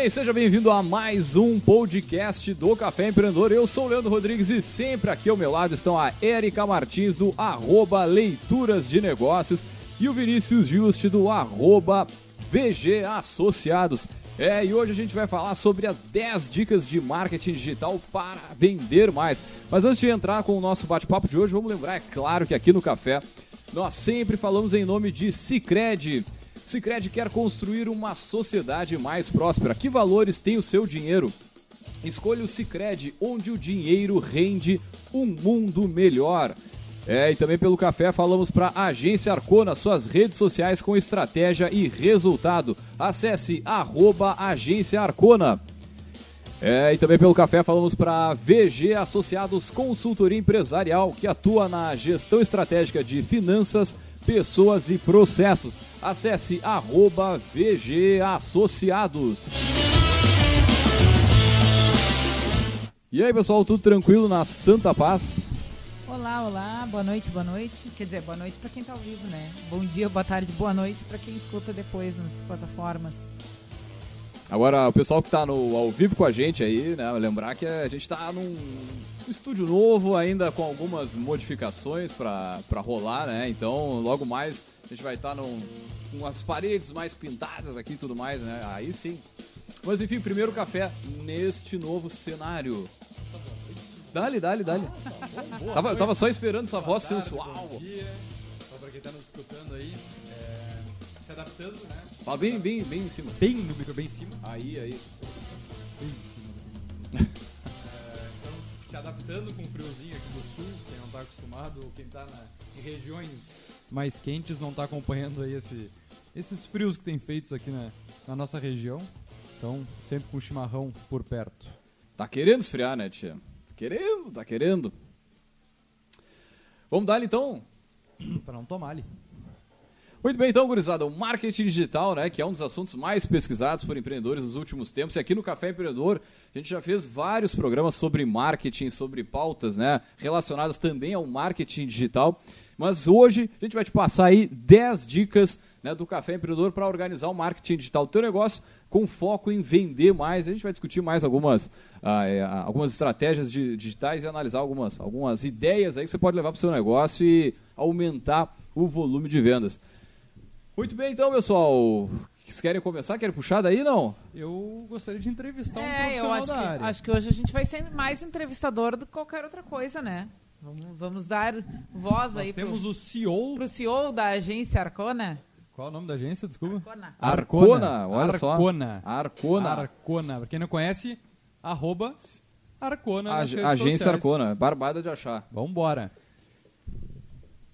[0.00, 3.50] bem, seja bem-vindo a mais um podcast do Café Empreendedor.
[3.50, 7.16] Eu sou o Leandro Rodrigues e sempre aqui ao meu lado estão a Érica Martins
[7.16, 9.64] do arroba Leituras de Negócios
[9.98, 12.06] e o Vinícius Juste do arroba
[12.48, 14.06] VG Associados.
[14.38, 18.38] É, e hoje a gente vai falar sobre as 10 dicas de marketing digital para
[18.56, 19.38] vender mais.
[19.68, 22.54] Mas antes de entrar com o nosso bate-papo de hoje, vamos lembrar, é claro, que
[22.54, 23.20] aqui no Café
[23.72, 26.24] nós sempre falamos em nome de Cicred.
[26.68, 29.74] Cicred quer construir uma sociedade mais próspera.
[29.74, 31.32] Que valores tem o seu dinheiro?
[32.04, 34.80] Escolha o Cicred, onde o dinheiro rende
[35.12, 36.54] um mundo melhor.
[37.06, 41.70] É, e também pelo café falamos para a Agência Arcona, suas redes sociais com estratégia
[41.72, 42.76] e resultado.
[42.98, 45.58] Acesse arroba Agência Arcona.
[46.60, 52.40] É, e também pelo café falamos para VG Associados Consultoria Empresarial, que atua na gestão
[52.40, 53.96] estratégica de finanças,
[54.28, 55.80] pessoas e processos.
[56.02, 59.38] Acesse arroba VG Associados.
[63.10, 65.48] E aí pessoal, tudo tranquilo na Santa Paz?
[66.06, 67.88] Olá, olá, boa noite, boa noite.
[67.96, 69.50] Quer dizer, boa noite para quem está ao vivo, né?
[69.70, 73.30] Bom dia, boa tarde, boa noite para quem escuta depois nas plataformas.
[74.50, 77.10] Agora, o pessoal que está no, ao vivo com a gente aí, né?
[77.12, 78.56] Lembrar que a gente está num
[79.28, 83.48] estúdio novo, ainda com algumas modificações para rolar, né?
[83.48, 87.96] Então, logo mais a gente vai estar tá com as paredes mais pintadas aqui e
[87.98, 88.62] tudo mais, né?
[88.72, 89.20] Aí sim.
[89.84, 90.90] Mas enfim, primeiro café
[91.22, 92.88] neste novo cenário.
[94.14, 94.88] Dale, dale, dale.
[95.04, 97.68] Ah, tá bom, tava, tava só esperando essa voz tarde, sensual.
[97.70, 98.10] Bom dia.
[98.80, 99.94] Pra quem tá nos escutando aí,
[100.30, 100.78] é,
[101.26, 102.07] se adaptando, né?
[102.28, 103.32] Fala bem, bem, bem em cima.
[103.40, 104.36] Bem no micro, bem em cima.
[104.42, 105.00] Aí, aí.
[105.98, 107.20] Bem em cima.
[107.24, 108.52] é, então,
[108.86, 112.26] se adaptando com o friozinho aqui do sul, quem não tá acostumado, ou quem tá
[112.26, 112.44] na,
[112.76, 113.56] em regiões
[113.90, 115.90] mais quentes não tá acompanhando aí esse,
[116.36, 117.90] esses frios que tem feitos aqui na,
[118.26, 119.00] na nossa região.
[119.56, 121.66] Então, sempre com chimarrão por perto.
[122.14, 123.38] Tá querendo esfriar, né, tia?
[123.74, 124.92] Querendo, tá querendo.
[126.90, 127.64] Vamos dar então?
[128.44, 129.04] para não tomar ali.
[130.28, 133.82] Muito bem, então, gurizada, o marketing digital, né, que é um dos assuntos mais pesquisados
[133.82, 135.16] por empreendedores nos últimos tempos.
[135.16, 136.20] E aqui no Café Empreendedor,
[136.54, 141.86] a gente já fez vários programas sobre marketing, sobre pautas, né, relacionadas também ao marketing
[141.86, 142.42] digital.
[142.76, 146.86] Mas hoje a gente vai te passar aí 10 dicas né, do Café Empreendedor para
[146.86, 150.46] organizar o marketing digital do teu negócio com foco em vender mais.
[150.46, 151.70] A gente vai discutir mais algumas,
[152.02, 156.36] ah, é, algumas estratégias de, digitais e analisar algumas, algumas ideias aí que você pode
[156.36, 159.80] levar para o seu negócio e aumentar o volume de vendas.
[160.78, 162.08] Muito bem, então, pessoal.
[162.36, 163.18] Vocês querem começar?
[163.18, 164.14] Querem puxar daí, não?
[164.32, 166.86] Eu gostaria de entrevistar um é, profissional eu acho da que, área.
[166.86, 170.28] Acho que hoje a gente vai ser mais entrevistador do que qualquer outra coisa, né?
[170.62, 171.52] Vamos, vamos dar
[171.92, 173.56] voz Nós aí temos pro, o CEO...
[173.56, 175.42] pro CEO da agência Arcona.
[175.72, 176.76] Qual é o nome da agência, desculpa?
[176.76, 177.16] Arcona.
[177.18, 178.38] Arcona, olha Arcona.
[178.38, 179.10] só.
[179.10, 179.68] Arcona.
[179.70, 180.36] Arcona.
[180.38, 181.18] Pra quem não conhece,
[181.60, 182.14] arroba
[182.80, 184.14] Arcona nas Ag redes Agência sociais.
[184.14, 185.44] Arcona, barbada de achar.
[185.50, 186.12] Vambora.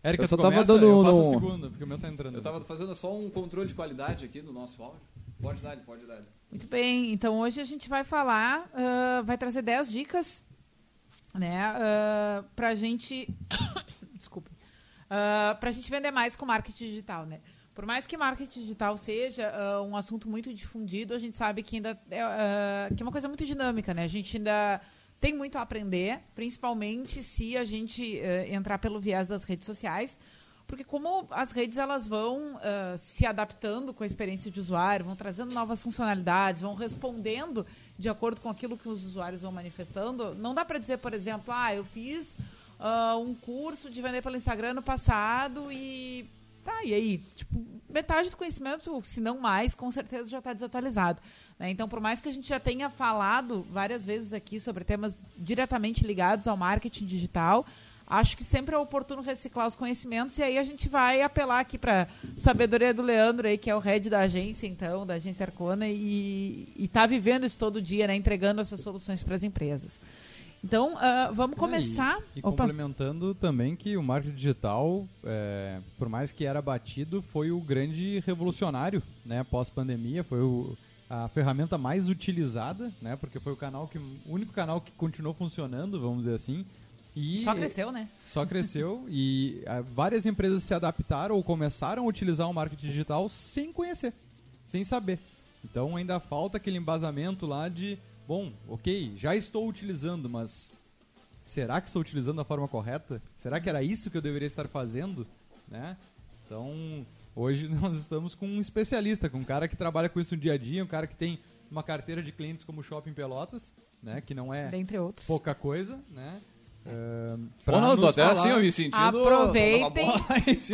[0.04, 2.08] Érica, Eu só tu tava começa, dando eu faço a segunda, porque o meu tá
[2.08, 2.34] entrando.
[2.34, 5.00] Eu tava fazendo só um controle de qualidade aqui no nosso áudio.
[5.40, 6.22] Pode dar, pode dar.
[6.50, 10.42] Muito bem, então hoje a gente vai falar, ah, vai trazer 10 dicas,
[11.34, 13.28] né, uh, pra gente,
[14.14, 17.40] desculpa, uh, pra gente vender mais com marketing digital, né.
[17.74, 21.76] Por mais que marketing digital seja ah, um assunto muito difundido, a gente sabe que
[21.76, 24.80] ainda é, ah, que é uma coisa muito dinâmica, né, a gente ainda
[25.24, 30.18] tem muito a aprender, principalmente se a gente eh, entrar pelo viés das redes sociais,
[30.66, 35.16] porque como as redes elas vão ah, se adaptando com a experiência de usuário, vão
[35.16, 37.64] trazendo novas funcionalidades, vão respondendo
[37.98, 41.54] de acordo com aquilo que os usuários vão manifestando, não dá para dizer, por exemplo,
[41.54, 42.36] ah, eu fiz
[42.78, 46.28] ah, um curso de vender pelo Instagram no passado e
[46.64, 47.18] tá, e aí?
[47.36, 51.20] Tipo, metade do conhecimento, se não mais, com certeza já está desatualizado.
[51.58, 51.70] né?
[51.70, 56.04] Então, por mais que a gente já tenha falado várias vezes aqui sobre temas diretamente
[56.04, 57.64] ligados ao marketing digital,
[58.06, 61.78] acho que sempre é oportuno reciclar os conhecimentos e aí a gente vai apelar aqui
[61.78, 62.06] para
[62.36, 66.68] sabedoria do Leandro aí, que é o head da agência, então, da agência Arcona e
[66.76, 70.00] está vivendo isso todo dia, né, entregando essas soluções para as empresas.
[70.64, 72.18] Então, ah, vamos começar.
[72.34, 77.50] E, e complementando também que o marketing digital, é, por mais que era batido, foi
[77.50, 79.44] o grande revolucionário, né?
[79.44, 80.74] Pós-pandemia, foi o-
[81.10, 83.14] a ferramenta mais utilizada, né?
[83.14, 86.64] Porque foi o canal que, o único canal que continuou funcionando, vamos dizer assim.
[87.14, 88.08] E Só cresceu, né?
[88.22, 93.28] Só cresceu e ah, várias empresas se adaptaram ou começaram a utilizar o marketing digital
[93.28, 94.14] sem conhecer,
[94.64, 95.18] sem saber.
[95.62, 100.74] Então ainda falta aquele embasamento lá de, bom, ok, já estou utilizando, mas
[101.44, 103.22] será que estou utilizando da forma correta?
[103.36, 105.26] Será que era isso que eu deveria estar fazendo?
[105.68, 105.96] Né?
[106.44, 110.40] Então hoje nós estamos com um especialista, com um cara que trabalha com isso no
[110.40, 111.38] dia a dia, um cara que tem
[111.70, 114.20] uma carteira de clientes como Shopping Pelotas, né?
[114.20, 115.26] Que não é Dentre outros.
[115.26, 116.40] pouca coisa, né?
[116.86, 118.96] Uh, Pô, não, tô até assim, eu me sentindo...
[118.96, 120.12] Aproveitem,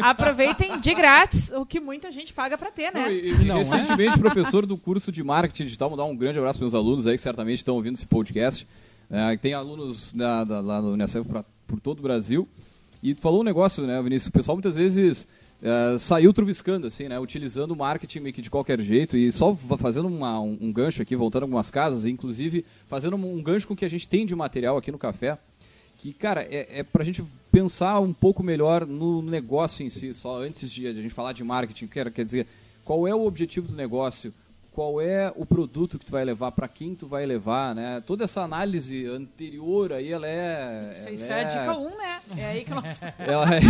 [0.02, 3.02] aproveitem de grátis o que muita gente paga para ter, né?
[3.02, 6.38] Não, e, e, não, recentemente, professor do curso de marketing digital, vou dar um grande
[6.38, 8.66] abraço para meus alunos aí que certamente estão ouvindo esse podcast.
[9.08, 11.24] É, tem alunos da, da, lá no Unicef
[11.66, 12.48] por todo o Brasil.
[13.00, 14.28] E falou um negócio, né, Vinícius?
[14.28, 15.28] O pessoal muitas vezes
[15.62, 17.20] é, saiu truviscando, assim, né?
[17.20, 21.02] Utilizando o marketing meio que de qualquer jeito e só fazendo uma, um, um, gancho
[21.02, 24.34] aqui, voltando algumas casas, inclusive fazendo um gancho com o que a gente tem de
[24.34, 25.38] material aqui no café
[26.00, 30.14] que, cara, é, é para a gente pensar um pouco melhor no negócio em si,
[30.14, 32.46] só antes de a gente falar de marketing, quer, quer dizer,
[32.82, 34.32] qual é o objetivo do negócio,
[34.72, 38.02] qual é o produto que tu vai levar, para quem tu vai levar, né?
[38.06, 40.90] Toda essa análise anterior aí, ela é...
[40.92, 41.38] Isso, ela isso é...
[41.38, 41.40] é...
[41.40, 42.20] a dica 1, um, né?
[42.38, 43.00] É aí que nós...
[43.18, 43.60] ela é...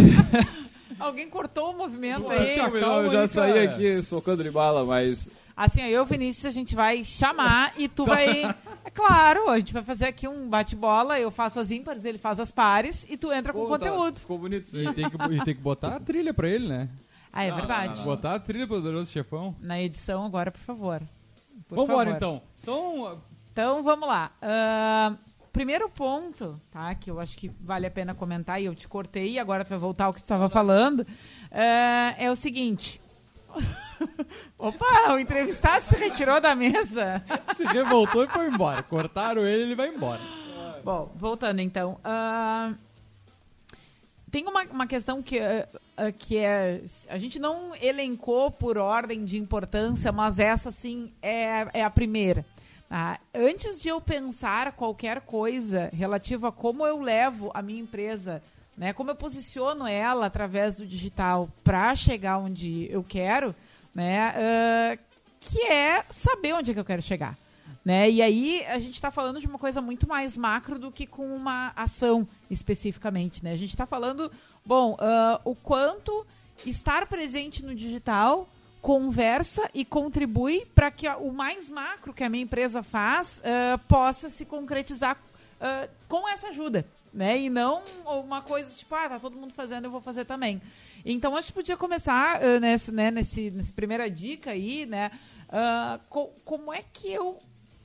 [1.00, 2.56] Alguém cortou o movimento aí.
[2.56, 5.29] Eu já saí aqui socando de bala, mas...
[5.61, 8.45] Assim, eu, Vinícius, a gente vai chamar e tu vai.
[8.83, 12.41] É claro, a gente vai fazer aqui um bate-bola, eu faço as ímpares, ele faz
[12.41, 14.15] as pares e tu entra com conteúdo.
[14.15, 16.89] Tá, ficou bonito E tem, que, e tem que botar a trilha pra ele, né?
[17.31, 17.89] Ah, é não, verdade.
[17.91, 19.55] Não, não, botar a trilha poderoso chefão.
[19.61, 21.03] Na edição agora, por favor.
[21.69, 22.43] Por Vambora, então.
[22.63, 23.21] Então,
[23.53, 24.33] então vamos lá.
[24.43, 25.19] Uh,
[25.53, 26.95] primeiro ponto, tá?
[26.95, 29.79] Que eu acho que vale a pena comentar, e eu te cortei, agora tu vai
[29.79, 31.01] voltar ao que tu estava falando.
[31.01, 32.99] Uh, é o seguinte.
[34.58, 37.23] Opa, o entrevistado se retirou da mesa.
[37.56, 38.82] Se revoltou e foi embora.
[38.82, 40.20] Cortaram ele, ele vai embora.
[40.85, 41.99] Bom, voltando então.
[42.05, 42.75] Uh,
[44.31, 46.82] tem uma, uma questão que, uh, que é.
[47.08, 52.44] A gente não elencou por ordem de importância, mas essa sim é, é a primeira.
[52.88, 53.20] Tá?
[53.35, 58.43] Antes de eu pensar qualquer coisa relativa a como eu levo a minha empresa,
[58.76, 63.55] né, como eu posiciono ela através do digital para chegar onde eu quero,
[63.95, 64.35] né?
[64.37, 65.11] Uh,
[65.41, 67.37] que é saber onde é que eu quero chegar.
[67.85, 68.11] Né?
[68.11, 71.35] E aí a gente está falando de uma coisa muito mais macro do que com
[71.35, 73.43] uma ação especificamente.
[73.43, 73.53] Né?
[73.53, 74.31] A gente está falando,
[74.65, 76.27] bom, uh, o quanto
[76.67, 78.49] estar presente no digital
[78.83, 84.29] conversa e contribui para que o mais macro que a minha empresa faz uh, possa
[84.29, 87.39] se concretizar uh, com essa ajuda né?
[87.39, 90.61] E não uma coisa tipo, ah, tá todo mundo fazendo, eu vou fazer também.
[91.05, 95.11] Então a gente podia começar uh, nesse, né, nesse, nessa primeira dica aí, né?
[95.49, 97.39] Uh, co como é que eu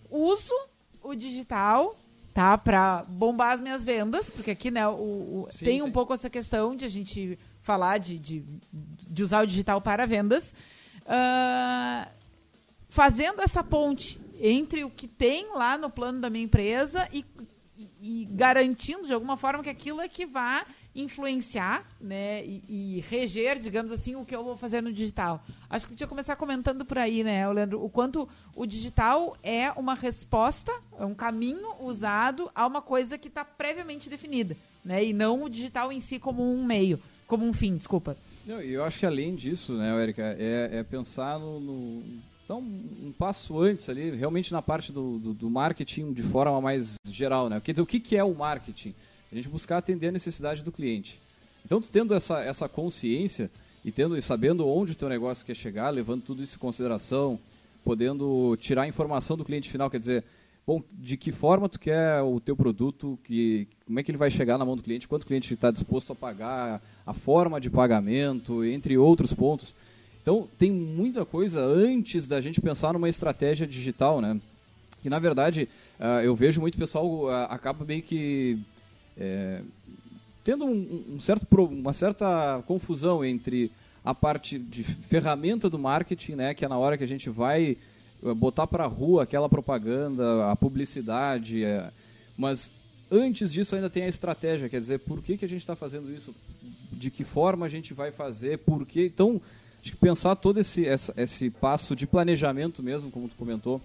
[0.10, 0.54] uso
[1.02, 1.96] o digital,
[2.34, 2.58] tá?
[2.58, 5.82] Para bombar as minhas vendas, porque aqui, né, o, o sim, tem sim.
[5.82, 10.06] um pouco essa questão de a gente falar de, de, de usar o digital para
[10.06, 10.54] vendas.
[11.02, 12.08] Uh,
[12.90, 17.26] fazendo essa ponte entre o que tem lá no plano da minha empresa e
[18.02, 23.60] e, garantindo de alguma forma que aquilo é que vá influenciar né, e, e, reger,
[23.60, 25.44] digamos assim, o que eu vou fazer no digital.
[25.70, 29.94] Acho que podia começar comentando por aí, né, Leandro, o quanto o digital é uma
[29.94, 35.44] resposta, é um caminho usado a uma coisa que está previamente definida, né, e não
[35.44, 38.16] o digital em si como um meio, como um fim, desculpa.
[38.46, 42.04] Não, eu acho que além disso, né, Erika, é, é pensar no, no
[42.46, 46.94] então, um passo antes ali, realmente na parte do, do, do, marketing de forma mais
[47.10, 47.60] geral, né?
[47.60, 48.94] Quer dizer, o que, que é o marketing?
[49.32, 51.20] A gente buscar atender a necessidade do cliente.
[51.66, 53.50] Então, tu tendo essa, essa consciência
[53.84, 57.40] e tendo e sabendo onde o teu negócio quer chegar, levando tudo isso em consideração,
[57.84, 60.24] podendo tirar a informação do cliente final, quer dizer,
[60.68, 64.30] bom, de que forma tu quer o teu produto, que, como é que ele vai
[64.30, 67.72] chegar na mão do cliente, quanto o cliente está disposto a pagar, a forma de
[67.72, 69.74] pagamento, entre outros pontos.
[70.26, 74.42] Então, tem muita coisa antes da gente pensar numa estratégia digital, né?
[75.04, 78.58] E, na verdade, uh, eu vejo muito pessoal uh, acaba meio que
[79.16, 79.62] é,
[80.44, 83.72] tendo um, um certo, uma certa confusão entre
[84.04, 86.56] a parte de ferramenta do marketing, né?
[86.56, 87.78] Que é na hora que a gente vai
[88.36, 91.92] botar para rua aquela propaganda, a publicidade, é,
[92.36, 92.74] mas
[93.12, 96.12] antes disso ainda tem a estratégia, quer dizer, por que, que a gente está fazendo
[96.12, 96.34] isso,
[96.92, 99.06] de que forma a gente vai fazer, por que...
[99.06, 99.40] Então,
[99.86, 103.80] Acho que pensar todo esse, esse, esse passo de planejamento mesmo, como tu comentou,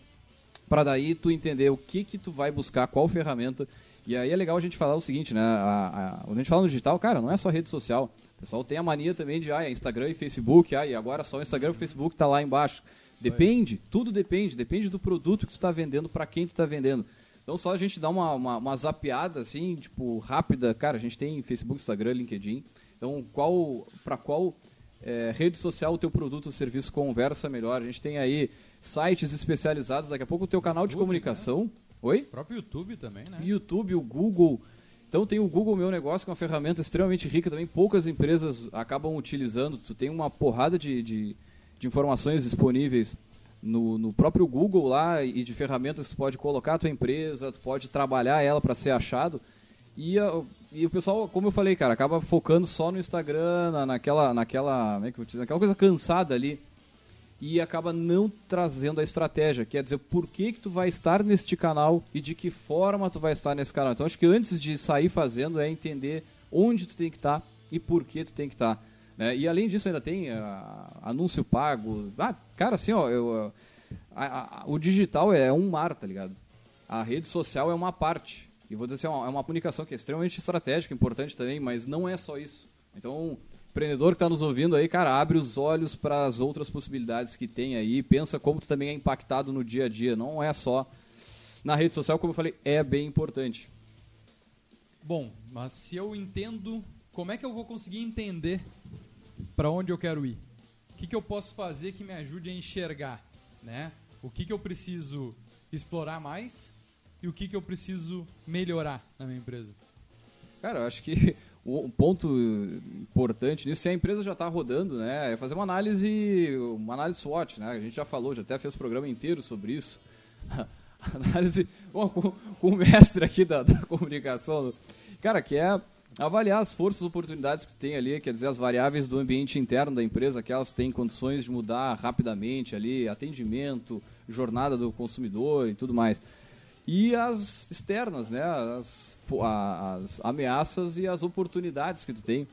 [0.67, 3.69] para daí tu entender o que que tu vai buscar, qual ferramenta.
[4.07, 5.43] E aí é legal a gente falar o seguinte, né?
[5.43, 8.11] A, a, quando a gente fala no digital, cara, não é só rede social.
[8.39, 11.23] O pessoal tem a mania também de, ah, é Instagram e Facebook, ah, e agora
[11.23, 12.83] só o Instagram e o Facebook tá lá embaixo.
[13.13, 13.81] Isso depende, aí.
[13.91, 17.05] tudo depende, depende do produto que tu está vendendo, para quem tu está vendendo.
[17.43, 21.19] Então só a gente dá uma, uma, uma zapeada assim, tipo, rápida, cara, a gente
[21.19, 22.65] tem Facebook, Instagram, LinkedIn.
[22.97, 24.55] Então, qual para qual
[25.03, 27.81] é, rede social o teu produto ou serviço conversa melhor.
[27.81, 31.65] A gente tem aí sites especializados, daqui a pouco o teu canal de YouTube, comunicação.
[31.65, 31.71] Né?
[32.03, 32.21] Oi?
[32.21, 33.39] O próprio YouTube também, né?
[33.43, 34.61] YouTube, o Google.
[35.09, 38.69] Então tem o Google Meu Negócio, que é uma ferramenta extremamente rica também, poucas empresas
[38.73, 39.77] acabam utilizando.
[39.77, 41.37] Tu tem uma porrada de, de,
[41.79, 43.17] de informações disponíveis
[43.63, 47.53] no, no próprio Google lá e de ferramentas que tu pode colocar a tua empresa,
[47.53, 49.41] tu pode trabalhar ela para ser achado.
[49.97, 50.43] E, a,
[50.73, 54.95] e o pessoal, como eu falei, cara, acaba focando só no Instagram, na, naquela, naquela,
[54.95, 56.61] como é que eu naquela coisa cansada ali
[57.41, 61.57] e acaba não trazendo a estratégia, quer dizer, por que que tu vai estar neste
[61.57, 63.93] canal e de que forma tu vai estar nesse canal.
[63.93, 66.23] Então acho que antes de sair fazendo é entender
[66.53, 68.83] onde tu tem que estar e por que tu tem que estar.
[69.17, 69.35] Né?
[69.35, 70.37] E além disso ainda tem uh,
[71.03, 72.13] anúncio pago.
[72.19, 73.51] Ah, cara, assim, ó, eu,
[74.15, 76.37] a, a, o digital é um mar, tá ligado?
[76.87, 78.50] A rede social é uma parte.
[78.71, 81.59] E vou dizer assim, é uma, é uma comunicação que é extremamente estratégica, importante também,
[81.59, 82.69] mas não é só isso.
[82.97, 83.37] Então,
[83.69, 87.49] empreendedor que está nos ouvindo aí, cara, abre os olhos para as outras possibilidades que
[87.49, 90.89] tem aí, pensa como tu também é impactado no dia a dia, não é só
[91.65, 93.69] na rede social, como eu falei, é bem importante.
[95.03, 98.61] Bom, mas se eu entendo, como é que eu vou conseguir entender
[99.57, 100.39] para onde eu quero ir?
[100.91, 103.25] O que, que eu posso fazer que me ajude a enxergar,
[103.63, 103.91] né?
[104.23, 105.35] O que, que eu preciso
[105.73, 106.73] explorar mais
[107.23, 109.69] e o que, que eu preciso melhorar na minha empresa?
[110.63, 112.29] Cara, eu acho que um ponto
[112.99, 117.21] importante nisso, se a empresa já está rodando, né, é fazer uma análise, uma análise
[117.21, 120.01] SWOT, né, a gente já falou, já até fez programa inteiro sobre isso,
[121.15, 124.73] análise bom, com, com, o mestre aqui da, da, comunicação,
[125.21, 125.81] cara, que é
[126.19, 129.95] avaliar as forças e oportunidades que tem ali, quer dizer, as variáveis do ambiente interno
[129.95, 135.75] da empresa, que elas têm condições de mudar rapidamente ali, atendimento, jornada do consumidor e
[135.75, 136.21] tudo mais.
[136.93, 142.49] E as externas, né, as as ameaças e as oportunidades que tu tem.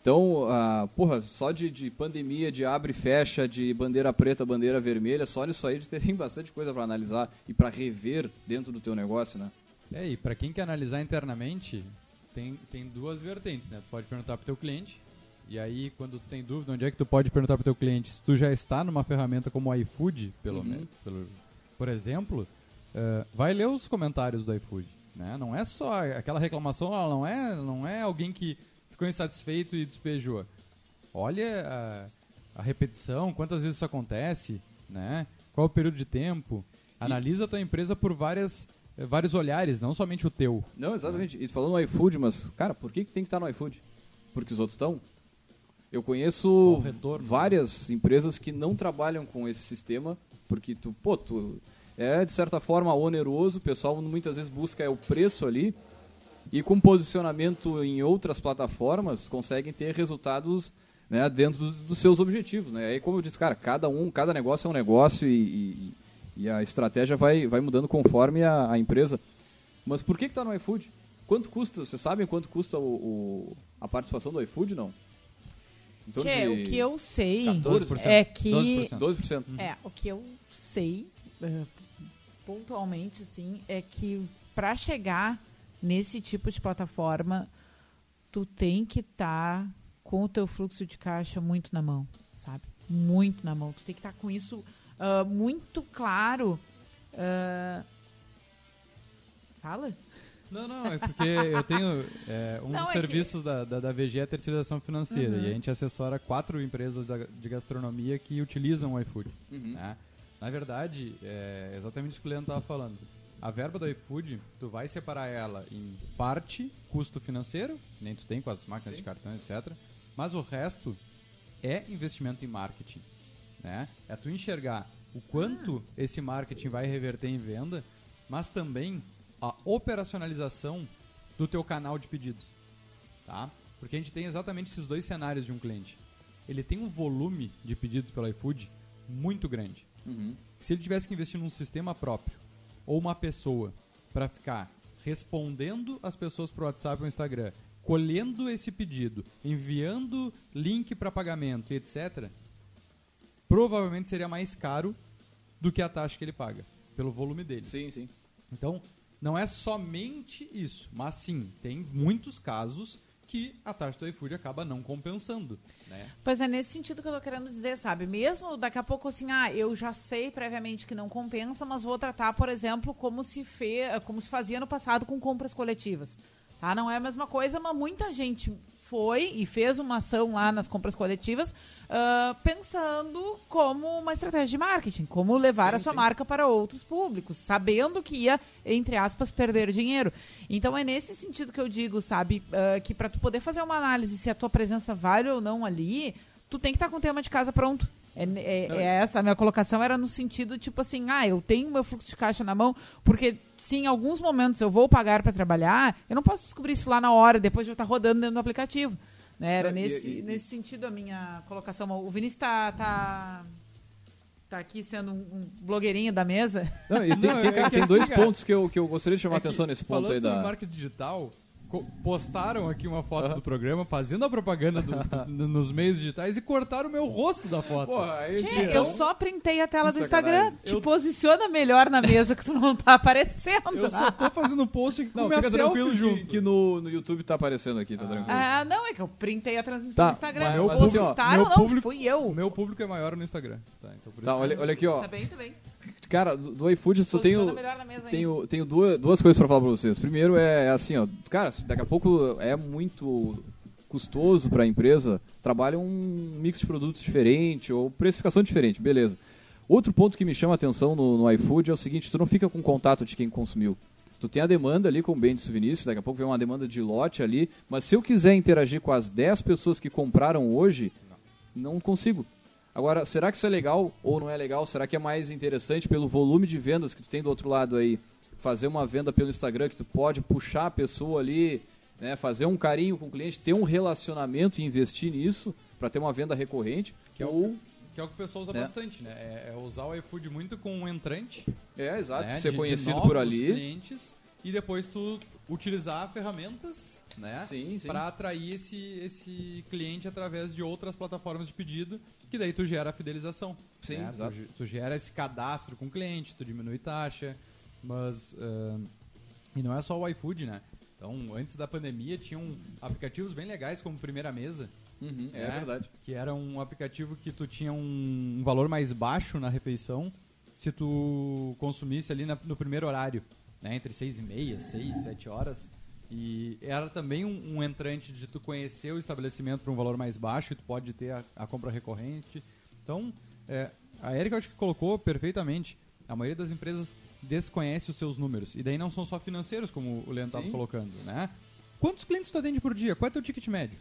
[0.00, 4.80] Então, uh, porra, só de, de, pandemia, de abre e fecha, de bandeira preta, bandeira
[4.80, 8.94] vermelha, só nisso aí tem bastante coisa para analisar e para rever dentro do teu
[8.94, 9.50] negócio, né?
[9.92, 11.84] É, e para quem quer analisar internamente,
[12.32, 13.78] tem, tem duas vertentes, né?
[13.78, 15.00] Tu pode perguntar pro teu cliente,
[15.48, 18.12] e aí quando tu tem dúvida, onde é que tu pode perguntar pro teu cliente?
[18.12, 20.64] Se tu já está numa ferramenta como o iFood, pelo uhum.
[20.64, 21.26] menos, pelo,
[21.76, 22.46] por exemplo,
[22.94, 24.88] uh, vai ler os comentários do iFood.
[25.14, 25.36] Né?
[25.36, 28.56] Não é só aquela reclamação, não é, não é alguém que
[28.90, 30.46] ficou insatisfeito e despejou.
[31.12, 31.66] Olha
[32.54, 35.26] a, a repetição, quantas vezes isso acontece, né?
[35.52, 36.64] qual o período de tempo.
[36.98, 40.64] Analisa a tua empresa por várias, vários olhares, não somente o teu.
[40.76, 41.36] Não, exatamente.
[41.42, 43.82] E falando no iFood, mas, cara, por que, que tem que estar no iFood?
[44.32, 45.00] Porque os outros estão?
[45.90, 47.96] Eu conheço retorno, várias né?
[47.96, 50.16] empresas que não trabalham com esse sistema,
[50.48, 51.60] porque tu, pô, tu
[51.96, 55.74] é de certa forma oneroso, o pessoal muitas vezes busca é o preço ali
[56.50, 60.72] e com posicionamento em outras plataformas conseguem ter resultados
[61.08, 62.72] né, dentro do, dos seus objetivos.
[62.72, 62.86] Né?
[62.86, 65.94] Aí, como eu disse, cara, cada um, cada negócio é um negócio e, e,
[66.44, 69.20] e a estratégia vai, vai mudando conforme a, a empresa.
[69.84, 70.90] Mas por que está no iFood?
[71.26, 71.84] Quanto custa?
[71.84, 74.92] Vocês sabem quanto custa o, o, a participação do iFood, não?
[76.10, 78.06] Tchê, o que eu sei 14%.
[78.06, 78.98] é que 12%.
[78.98, 79.44] 12%.
[79.58, 81.06] É, o que eu sei
[81.40, 81.62] eh,
[82.46, 85.40] pontualmente, assim, é que para chegar
[85.82, 87.48] nesse tipo de plataforma,
[88.30, 89.70] tu tem que estar tá
[90.04, 92.62] com o teu fluxo de caixa muito na mão, sabe?
[92.88, 93.72] Muito na mão.
[93.72, 94.58] Tu tem que estar tá com isso
[94.98, 96.58] uh, muito claro.
[97.12, 97.84] Uh...
[99.60, 99.92] Fala?
[100.50, 102.04] Não, não, é porque eu tenho.
[102.28, 103.46] É, um não, dos é serviços que...
[103.46, 105.34] da, da, da, VG é a terceirização financeira.
[105.34, 105.44] Uhum.
[105.44, 109.30] E a gente assessora quatro empresas de gastronomia que utilizam o iFood.
[109.50, 109.58] Uhum.
[109.72, 109.96] Né?
[110.42, 112.98] Na verdade, é exatamente isso que o Leandro estava falando.
[113.40, 118.42] A verba do iFood, tu vai separar ela em parte custo financeiro, nem tu tem
[118.42, 119.02] com as máquinas Sim.
[119.02, 119.72] de cartão, etc.
[120.16, 120.96] Mas o resto
[121.62, 123.00] é investimento em marketing.
[123.62, 123.88] Né?
[124.08, 125.92] É tu enxergar o quanto ah.
[125.96, 127.84] esse marketing vai reverter em venda,
[128.28, 129.00] mas também
[129.40, 130.88] a operacionalização
[131.38, 132.48] do teu canal de pedidos.
[133.24, 133.48] Tá?
[133.78, 135.96] Porque a gente tem exatamente esses dois cenários de um cliente.
[136.48, 138.68] Ele tem um volume de pedidos pelo iFood
[139.08, 139.86] muito grande.
[140.06, 140.36] Uhum.
[140.58, 142.38] Se ele tivesse que investir num sistema próprio
[142.86, 143.72] ou uma pessoa
[144.12, 144.70] para ficar
[145.04, 152.30] respondendo as pessoas pro WhatsApp ou Instagram, colhendo esse pedido, enviando link para pagamento, etc.,
[153.48, 154.94] provavelmente seria mais caro
[155.60, 156.64] do que a taxa que ele paga,
[156.96, 157.66] pelo volume dele.
[157.66, 158.08] Sim, sim.
[158.50, 158.80] Então,
[159.20, 162.98] não é somente isso, mas sim, tem muitos casos
[163.32, 165.58] que a taxa do iFood acaba não compensando.
[165.88, 166.10] Né?
[166.22, 168.06] Pois é, nesse sentido que eu tô querendo dizer, sabe?
[168.06, 171.98] Mesmo daqui a pouco assim, ah, eu já sei previamente que não compensa, mas vou
[171.98, 173.84] tratar, por exemplo, como se, fe...
[174.04, 176.18] como se fazia no passado com compras coletivas.
[176.60, 176.74] Tá?
[176.74, 178.52] Não é a mesma coisa, mas muita gente
[178.92, 181.54] foi e fez uma ação lá nas compras coletivas
[181.88, 185.96] uh, pensando como uma estratégia de marketing, como levar sim, a sua sim.
[185.96, 190.12] marca para outros públicos, sabendo que ia, entre aspas, perder dinheiro.
[190.46, 193.76] Então é nesse sentido que eu digo, sabe, uh, que para tu poder fazer uma
[193.76, 196.14] análise se a tua presença vale ou não ali,
[196.50, 197.88] tu tem que estar tá com o tema de casa pronto.
[198.14, 201.70] É, é, é, essa, a minha colocação era no sentido, tipo assim, ah, eu tenho
[201.70, 205.32] meu fluxo de caixa na mão, porque se em alguns momentos eu vou pagar para
[205.32, 208.34] trabalhar, eu não posso descobrir isso lá na hora, depois de eu estar rodando dentro
[208.34, 208.96] do aplicativo.
[209.38, 209.54] Né?
[209.54, 211.90] Era nesse, e, e, nesse sentido a minha colocação.
[211.90, 213.46] O Vinícius está tá,
[214.48, 216.70] tá aqui sendo um, um, blogueirinho da mesa.
[216.88, 219.16] Não, e tem, não, tem, é tem dois assim, pontos que eu, que eu gostaria
[219.16, 220.42] de chamar é a atenção nesse ponto aí da.
[220.42, 221.32] marketing digital,
[222.02, 223.34] postaram aqui uma foto uhum.
[223.36, 227.48] do programa fazendo a propaganda do, do, nos meios digitais e cortaram o meu rosto
[227.48, 227.88] da foto.
[227.88, 230.52] Porra, aí, Gente, então, eu só printei a tela do Instagram.
[230.64, 230.80] Te eu...
[230.80, 233.70] posiciona melhor na mesa que tu não tá aparecendo.
[233.74, 236.20] Eu só tô fazendo post com não, fica tranquilo junto.
[236.20, 238.08] Que, que no, no YouTube tá aparecendo aqui, tá ah.
[238.08, 238.38] tranquilo.
[238.38, 240.66] Ah, não, é que eu printei a transmissão tá, do Instagram.
[240.66, 242.26] Mas, mas, postaram, assim, ó, não, público, fui eu.
[242.26, 243.58] O meu público é maior no Instagram.
[243.80, 245.00] Tá, então tá olha, olha aqui, ó.
[245.00, 245.54] Tá bem, tá bem.
[246.08, 247.54] Cara, do, do iFood só tenho,
[248.10, 249.98] tenho, tenho duas, duas coisas para falar para vocês.
[249.98, 253.42] Primeiro é assim, ó, cara, daqui a pouco é muito
[253.88, 259.18] custoso para a empresa, trabalha um mix de produtos diferente ou precificação diferente, beleza.
[259.68, 262.26] Outro ponto que me chama a atenção no, no iFood é o seguinte, tu não
[262.26, 263.76] fica com contato de quem consumiu.
[264.18, 266.38] Tu tem a demanda ali, como bem disse o Vinícius, daqui a pouco vem uma
[266.38, 270.54] demanda de lote ali, mas se eu quiser interagir com as 10 pessoas que compraram
[270.54, 270.92] hoje,
[271.54, 272.24] não consigo.
[272.74, 274.64] Agora, será que isso é legal ou não é legal?
[274.64, 277.76] Será que é mais interessante pelo volume de vendas que tu tem do outro lado
[277.76, 277.98] aí?
[278.40, 281.62] Fazer uma venda pelo Instagram que tu pode puxar a pessoa ali,
[282.00, 285.98] né, fazer um carinho com o cliente, ter um relacionamento e investir nisso para ter
[285.98, 286.94] uma venda recorrente.
[287.14, 287.56] Que é o
[287.94, 288.60] que é o que o pessoal usa né?
[288.60, 289.10] bastante, né?
[289.10, 291.46] É, é, usar o iFood muito com um entrante.
[291.76, 292.24] É, exato.
[292.24, 292.38] Né?
[292.38, 293.52] Ser de, conhecido de por ali.
[293.52, 297.46] clientes e depois tu utilizar ferramentas, né?
[297.86, 302.00] Para atrair esse, esse cliente através de outras plataformas de pedido
[302.32, 303.54] que daí tu gera a fidelização.
[303.82, 304.08] Sim, né?
[304.08, 304.34] exato.
[304.34, 307.36] Tu, tu, gera esse cadastro com o cliente, tu diminui taxa,
[307.84, 308.32] mas...
[308.32, 308.82] Uh,
[309.54, 310.62] e não é só o iFood, né?
[310.96, 314.70] Então, antes da pandemia, tinham aplicativos bem legais como Primeira Mesa.
[314.98, 315.90] Uhum, é, é, verdade.
[316.00, 320.10] Que era um aplicativo que tu tinha um, um valor mais baixo na refeição
[320.54, 323.22] se tu consumisse ali na, no primeiro horário,
[323.60, 323.74] né?
[323.74, 325.68] Entre seis e meia, seis, sete horas.
[326.14, 330.18] E era também um, um, entrante de tu conhecer o estabelecimento para um valor mais
[330.18, 332.44] baixo, e tu pode ter a, a compra recorrente.
[332.84, 333.10] Então,
[333.48, 333.70] é,
[334.02, 335.78] a Erika acho que colocou perfeitamente.
[336.06, 338.54] A maioria das empresas desconhece os seus números.
[338.54, 341.30] E daí não são só financeiros, como o Leandro estava colocando, né?
[341.80, 342.94] Quantos clientes tu atende por dia?
[342.94, 343.78] Qual é o teu ticket médio?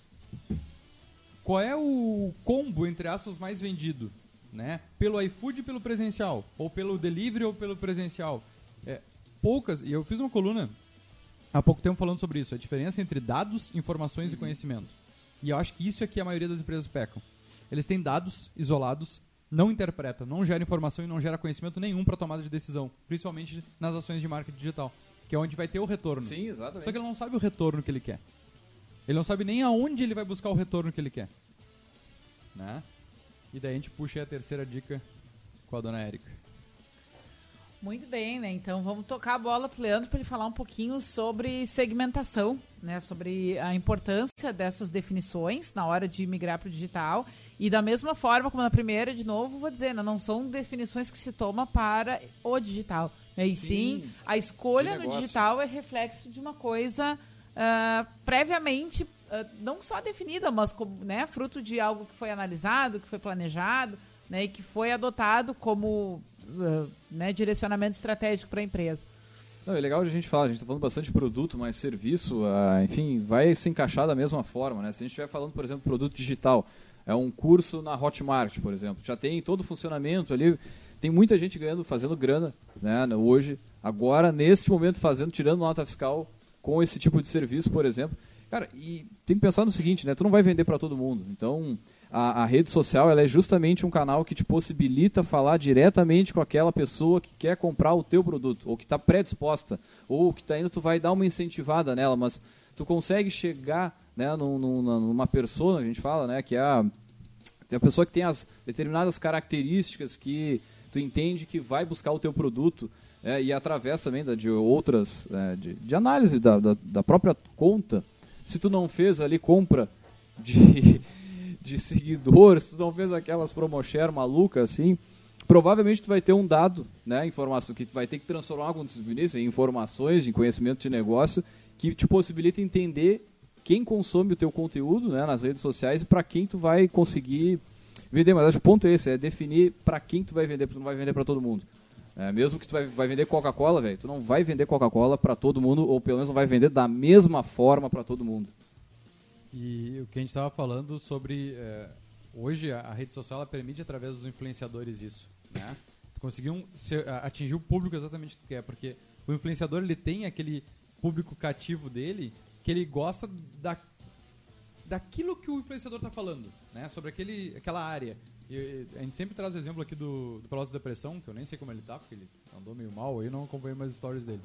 [1.43, 4.09] Qual é o combo, entre aspas, mais vendido?
[4.53, 4.79] Né?
[4.97, 6.45] Pelo iFood e pelo presencial?
[6.57, 8.41] Ou pelo delivery ou pelo presencial?
[8.85, 9.01] É,
[9.41, 10.69] poucas, e eu fiz uma coluna
[11.53, 14.37] há pouco tempo falando sobre isso, a diferença entre dados, informações uhum.
[14.37, 14.93] e conhecimento.
[15.43, 17.21] E eu acho que isso é que a maioria das empresas pecam.
[17.71, 22.15] Eles têm dados isolados, não interpretam, não gera informação e não gera conhecimento nenhum para
[22.15, 24.93] tomada de decisão, principalmente nas ações de marketing digital,
[25.27, 26.23] que é onde vai ter o retorno.
[26.23, 26.83] Sim, exatamente.
[26.83, 28.19] Só que ele não sabe o retorno que ele quer.
[29.07, 31.27] Ele não sabe nem aonde ele vai buscar o retorno que ele quer.
[32.55, 32.83] Né?
[33.53, 35.01] E daí a gente puxa a terceira dica
[35.67, 36.40] com a dona Érica.
[37.81, 38.51] Muito bem, né?
[38.51, 42.61] Então vamos tocar a bola para o Leandro para ele falar um pouquinho sobre segmentação,
[42.81, 43.01] né?
[43.01, 47.25] Sobre a importância dessas definições na hora de migrar para o digital.
[47.59, 50.03] E da mesma forma como na primeira, de novo, vou dizer, né?
[50.03, 53.11] não são definições que se toma para o digital.
[53.35, 53.47] Né?
[53.47, 53.67] E sim,
[54.03, 57.17] sim a escolha no digital é reflexo de uma coisa
[57.51, 62.99] uh, previamente uh, não só definida, mas como, né, fruto de algo que foi analisado,
[62.99, 63.97] que foi planejado,
[64.29, 66.23] né, e que foi adotado como
[67.09, 69.05] né, direcionamento estratégico para a empresa.
[69.65, 72.41] Não, é legal a gente falar, a gente está falando bastante de produto, mas serviço,
[72.41, 74.81] uh, enfim, vai se encaixar da mesma forma.
[74.81, 74.91] Né?
[74.91, 76.65] Se a gente estiver falando, por exemplo, produto digital,
[77.05, 80.57] é um curso na Hotmart, por exemplo, já tem todo o funcionamento ali,
[80.99, 86.29] tem muita gente ganhando, fazendo grana né, hoje, agora, neste momento, fazendo, tirando nota fiscal
[86.61, 88.17] com esse tipo de serviço, por exemplo.
[88.49, 90.13] Cara, e tem que pensar no seguinte, né?
[90.13, 91.25] Tu não vai vender para todo mundo.
[91.29, 91.77] Então,
[92.11, 96.41] a, a, rede social ela é justamente um canal que te possibilita falar diretamente com
[96.41, 100.59] aquela pessoa que quer comprar o teu produto, ou que está predisposta, ou que está
[100.59, 102.41] indo, tu vai dar uma incentivada nela, mas
[102.75, 106.85] tu consegue chegar né, num, numa, numa pessoa, a gente fala, né, que é a,
[107.71, 112.33] a pessoa que tem as determinadas características que tu entende que vai buscar o teu
[112.33, 112.91] produto,
[113.23, 117.37] é, e através também da, de outras, é, de, de, análise da, da, da própria
[117.55, 118.03] conta,
[118.43, 119.87] se tu não fez ali compra
[120.37, 120.99] de
[121.61, 124.97] de seguidores, tu não fez aquelas promoshare malucas assim,
[125.47, 128.85] provavelmente tu vai ter um dado, né, informação que tu vai ter que transformar, como
[128.85, 131.43] disse Vinícius, em informações, em conhecimento de negócio,
[131.77, 133.27] que te possibilita entender
[133.63, 137.59] quem consome o teu conteúdo, né, nas redes sociais e para quem tu vai conseguir
[138.11, 138.33] vender.
[138.33, 140.75] Mas acho que o ponto é esse, é definir para quem tu vai vender, porque
[140.75, 141.63] tu não vai vender para todo mundo.
[142.15, 145.35] É, mesmo que tu vai, vai vender Coca-Cola, velho, tu não vai vender Coca-Cola para
[145.35, 148.47] todo mundo, ou pelo menos não vai vender da mesma forma para todo mundo.
[149.53, 151.89] E o que a gente estava falando sobre é,
[152.33, 155.75] hoje a, a rede social permite através dos influenciadores isso, né?
[156.19, 156.67] Conseguiu
[157.23, 160.63] atingir o público exatamente que tu quer, porque o influenciador ele tem aquele
[161.01, 162.31] público cativo dele
[162.63, 163.27] que ele gosta
[163.59, 163.75] da,
[164.85, 166.87] daquilo que o influenciador está falando, né?
[166.89, 168.15] Sobre aquele, aquela área.
[168.49, 171.33] E, a gente sempre traz o exemplo aqui do, do Pelotas da Depressão, que eu
[171.33, 174.25] nem sei como ele tá, porque ele andou meio mal aí, não acompanhei mais stories
[174.25, 174.43] dele.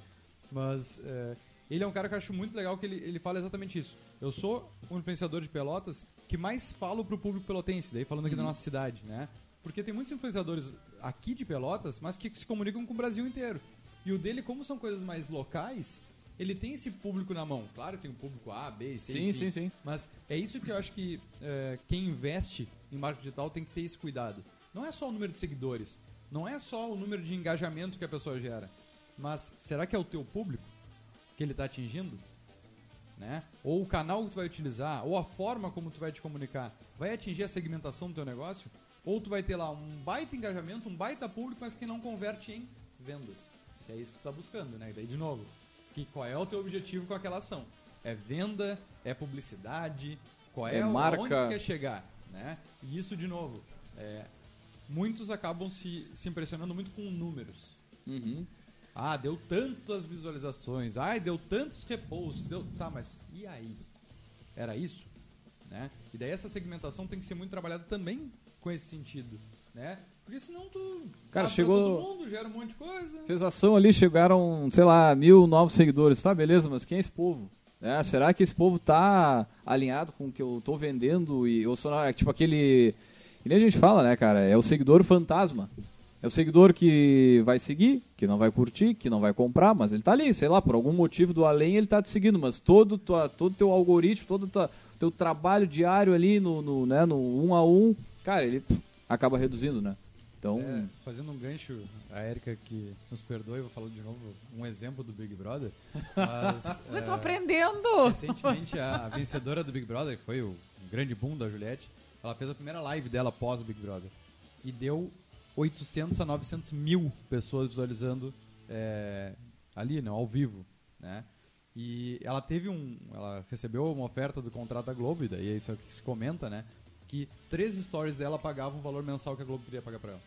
[0.50, 1.36] Mas é,
[1.70, 3.96] ele é um cara que eu acho muito legal que ele, ele fala exatamente isso.
[4.20, 8.34] Eu sou um influenciador de Pelotas que mais falo pro público pelotense, daí falando aqui
[8.34, 8.42] uhum.
[8.42, 9.28] da nossa cidade, né?
[9.62, 13.60] Porque tem muitos influenciadores aqui de Pelotas, mas que se comunicam com o Brasil inteiro.
[14.04, 16.00] E o dele, como são coisas mais locais,
[16.38, 17.68] ele tem esse público na mão.
[17.74, 19.72] Claro, tem um público A, B, C, sim, sim, sim.
[19.84, 23.72] Mas é isso que eu acho que é, quem investe em marketing digital tem que
[23.72, 24.42] ter esse cuidado.
[24.72, 25.98] Não é só o número de seguidores,
[26.30, 28.70] não é só o número de engajamento que a pessoa gera,
[29.16, 30.64] mas será que é o teu público
[31.36, 32.18] que ele está atingindo?
[33.18, 33.42] Né?
[33.64, 36.74] Ou o canal que tu vai utilizar, ou a forma como tu vai te comunicar,
[36.98, 38.70] vai atingir a segmentação do teu negócio?
[39.04, 42.52] Ou tu vai ter lá um baita engajamento, um baita público, mas que não converte
[42.52, 42.68] em
[43.00, 43.48] vendas.
[43.78, 44.90] Se é isso que tu está buscando, né?
[44.90, 45.44] E daí, de novo,
[45.94, 47.64] que, qual é o teu objetivo com aquela ação?
[48.04, 48.78] É venda?
[49.04, 50.18] É publicidade?
[50.52, 51.22] Qual é, é marca.
[51.22, 52.04] onde tu quer chegar?
[52.32, 52.58] Né?
[52.82, 53.62] E isso, de novo,
[53.96, 54.26] é,
[54.88, 57.76] muitos acabam se, se impressionando muito com números.
[58.06, 58.46] Uhum.
[58.98, 60.96] Ah, deu tantas visualizações.
[60.96, 62.46] Ai, deu tantos reposts.
[62.46, 62.64] Deu...
[62.78, 63.76] Tá, mas e aí?
[64.56, 65.04] Era isso?
[65.70, 65.90] Né?
[66.14, 69.38] E daí essa segmentação tem que ser muito trabalhada também com esse sentido,
[69.74, 69.98] né?
[70.24, 71.02] Porque senão tu.
[71.30, 72.00] Cara, chegou.
[72.02, 73.18] Todo mundo, gera um monte de coisa.
[73.26, 76.20] Fez ação ali, chegaram, sei lá, mil novos seguidores.
[76.22, 77.50] Tá, beleza, mas quem é esse povo?
[77.82, 81.46] É, será que esse povo tá alinhado com o que eu tô vendendo?
[81.46, 82.94] E, ou é tipo aquele.
[83.42, 84.40] Que nem a gente fala, né, cara?
[84.40, 85.70] É o seguidor fantasma.
[86.26, 89.92] É o seguidor que vai seguir, que não vai curtir, que não vai comprar, mas
[89.92, 92.58] ele tá ali, sei lá, por algum motivo do além ele tá te seguindo, mas
[92.58, 97.16] todo tua, todo teu algoritmo, todo tua, teu trabalho diário ali no, no, né, no
[97.16, 98.60] um a um, cara, ele
[99.08, 99.96] acaba reduzindo, né?
[100.36, 104.18] Então, é, fazendo um gancho, a Erika que nos perdoe, vou falar de novo
[104.58, 105.70] um exemplo do Big Brother.
[106.16, 108.08] Mas, eu tô é, aprendendo!
[108.08, 110.56] Recentemente, a, a, vencedora do Big Brother, que foi o
[110.90, 111.88] grande boom da Juliette,
[112.20, 114.10] ela fez a primeira live dela pós Big Brother.
[114.64, 115.08] E deu
[115.56, 118.32] 800 a 900 mil pessoas visualizando
[118.68, 119.34] é,
[119.74, 120.64] ali, né, ao vivo,
[121.00, 121.24] né?
[121.74, 125.56] E ela teve um, ela recebeu uma oferta do contrato da Globo, e daí é
[125.56, 126.64] isso que se comenta, né?
[127.06, 130.20] que três stories dela pagavam o valor mensal que a Globo queria pagar para ela.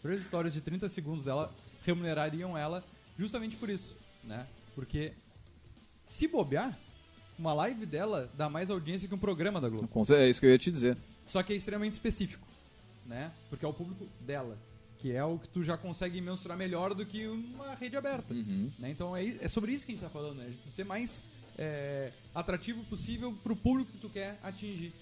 [0.00, 1.52] Três stories de 30 segundos dela
[1.84, 2.84] remunerariam ela
[3.18, 4.46] justamente por isso, né?
[4.74, 5.12] Porque
[6.04, 6.78] se bobear,
[7.38, 9.88] uma live dela dá mais audiência que um programa da Globo.
[10.14, 10.96] É isso que eu ia te dizer.
[11.24, 12.46] Só que é extremamente específico,
[13.06, 13.32] né?
[13.48, 14.58] Porque é o público dela,
[14.98, 18.32] que é o que tu já consegue mensurar melhor do que uma rede aberta.
[18.32, 18.70] Uhum.
[18.78, 18.90] Né?
[18.90, 20.50] Então é, é, sobre isso que a gente está falando, né?
[20.50, 21.22] De ser mais
[21.58, 24.92] é, atrativo possível para o público que tu quer atingir.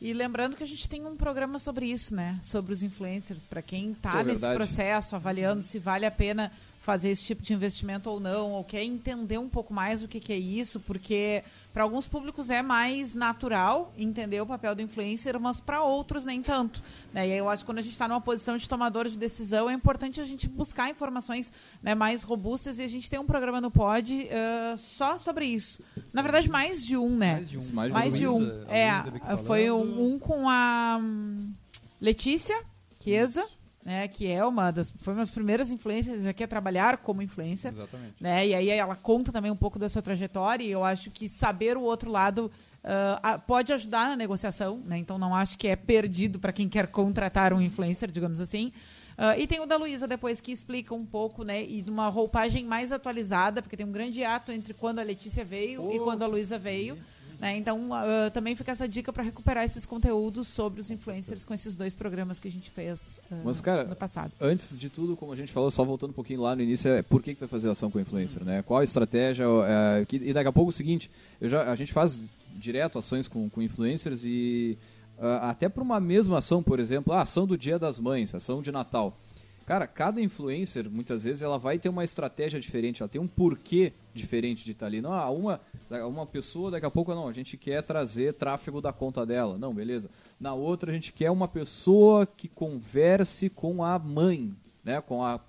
[0.00, 2.40] E lembrando que a gente tem um programa sobre isso, né?
[2.42, 6.50] Sobre os influencers, para quem está é nesse processo, avaliando se vale a pena
[6.82, 10.18] fazer esse tipo de investimento ou não, ou quer entender um pouco mais o que,
[10.18, 15.38] que é isso, porque para alguns públicos é mais natural entender o papel do influencer,
[15.38, 16.82] mas para outros nem tanto.
[17.12, 17.28] Né?
[17.28, 19.70] E aí eu acho que quando a gente está numa posição de tomador de decisão,
[19.70, 23.60] é importante a gente buscar informações né, mais robustas e a gente tem um programa
[23.60, 25.80] no Pod uh, só sobre isso.
[26.12, 27.34] Na verdade, mais de um, né?
[27.34, 27.72] Mais de um.
[27.72, 28.44] Mais, mais de um.
[28.68, 31.52] é, foi um, um, com a hum,
[32.00, 32.60] Letícia
[33.00, 33.46] Chiesa
[33.84, 37.72] né, que é uma das foi uma das primeiras influências aqui a trabalhar como influencer,
[37.72, 38.14] Exatamente.
[38.20, 38.46] né?
[38.46, 41.76] E aí ela conta também um pouco da sua trajetória e eu acho que saber
[41.76, 42.50] o outro lado
[42.84, 44.98] uh, pode ajudar na negociação, né?
[44.98, 48.72] Então não acho que é perdido para quem quer contratar um influencer, digamos assim.
[49.12, 51.62] Uh, e tem o da Luísa depois que explica um pouco, né?
[51.62, 55.44] E de uma roupagem mais atualizada, porque tem um grande ato entre quando a Letícia
[55.44, 55.92] veio oh.
[55.92, 56.96] e quando a Luísa veio.
[57.42, 57.56] Né?
[57.56, 61.74] Então, uh, também fica essa dica para recuperar esses conteúdos sobre os influencers com esses
[61.74, 64.32] dois programas que a gente fez uh, Mas, cara, no passado.
[64.40, 67.02] Antes de tudo, como a gente falou, só voltando um pouquinho lá no início, é
[67.02, 68.44] por que, que tu vai fazer ação com o influencer?
[68.44, 68.62] Né?
[68.62, 69.44] Qual a estratégia?
[69.66, 72.16] É, que, e daqui a pouco é o seguinte, já, a gente faz
[72.54, 74.78] direto ações com, com influencers e
[75.18, 78.62] uh, até para uma mesma ação, por exemplo, a ação do Dia das Mães, ação
[78.62, 79.18] de Natal.
[79.64, 83.92] Cara, cada influencer, muitas vezes, ela vai ter uma estratégia diferente, ela tem um porquê
[84.12, 85.00] diferente de estar ali.
[85.00, 85.60] Não, ah, uma,
[86.08, 89.56] uma pessoa, daqui a pouco, não, a gente quer trazer tráfego da conta dela.
[89.56, 90.10] Não, beleza.
[90.40, 94.52] Na outra, a gente quer uma pessoa que converse com a mãe,
[94.84, 95.00] né?
[95.00, 95.40] Com, a,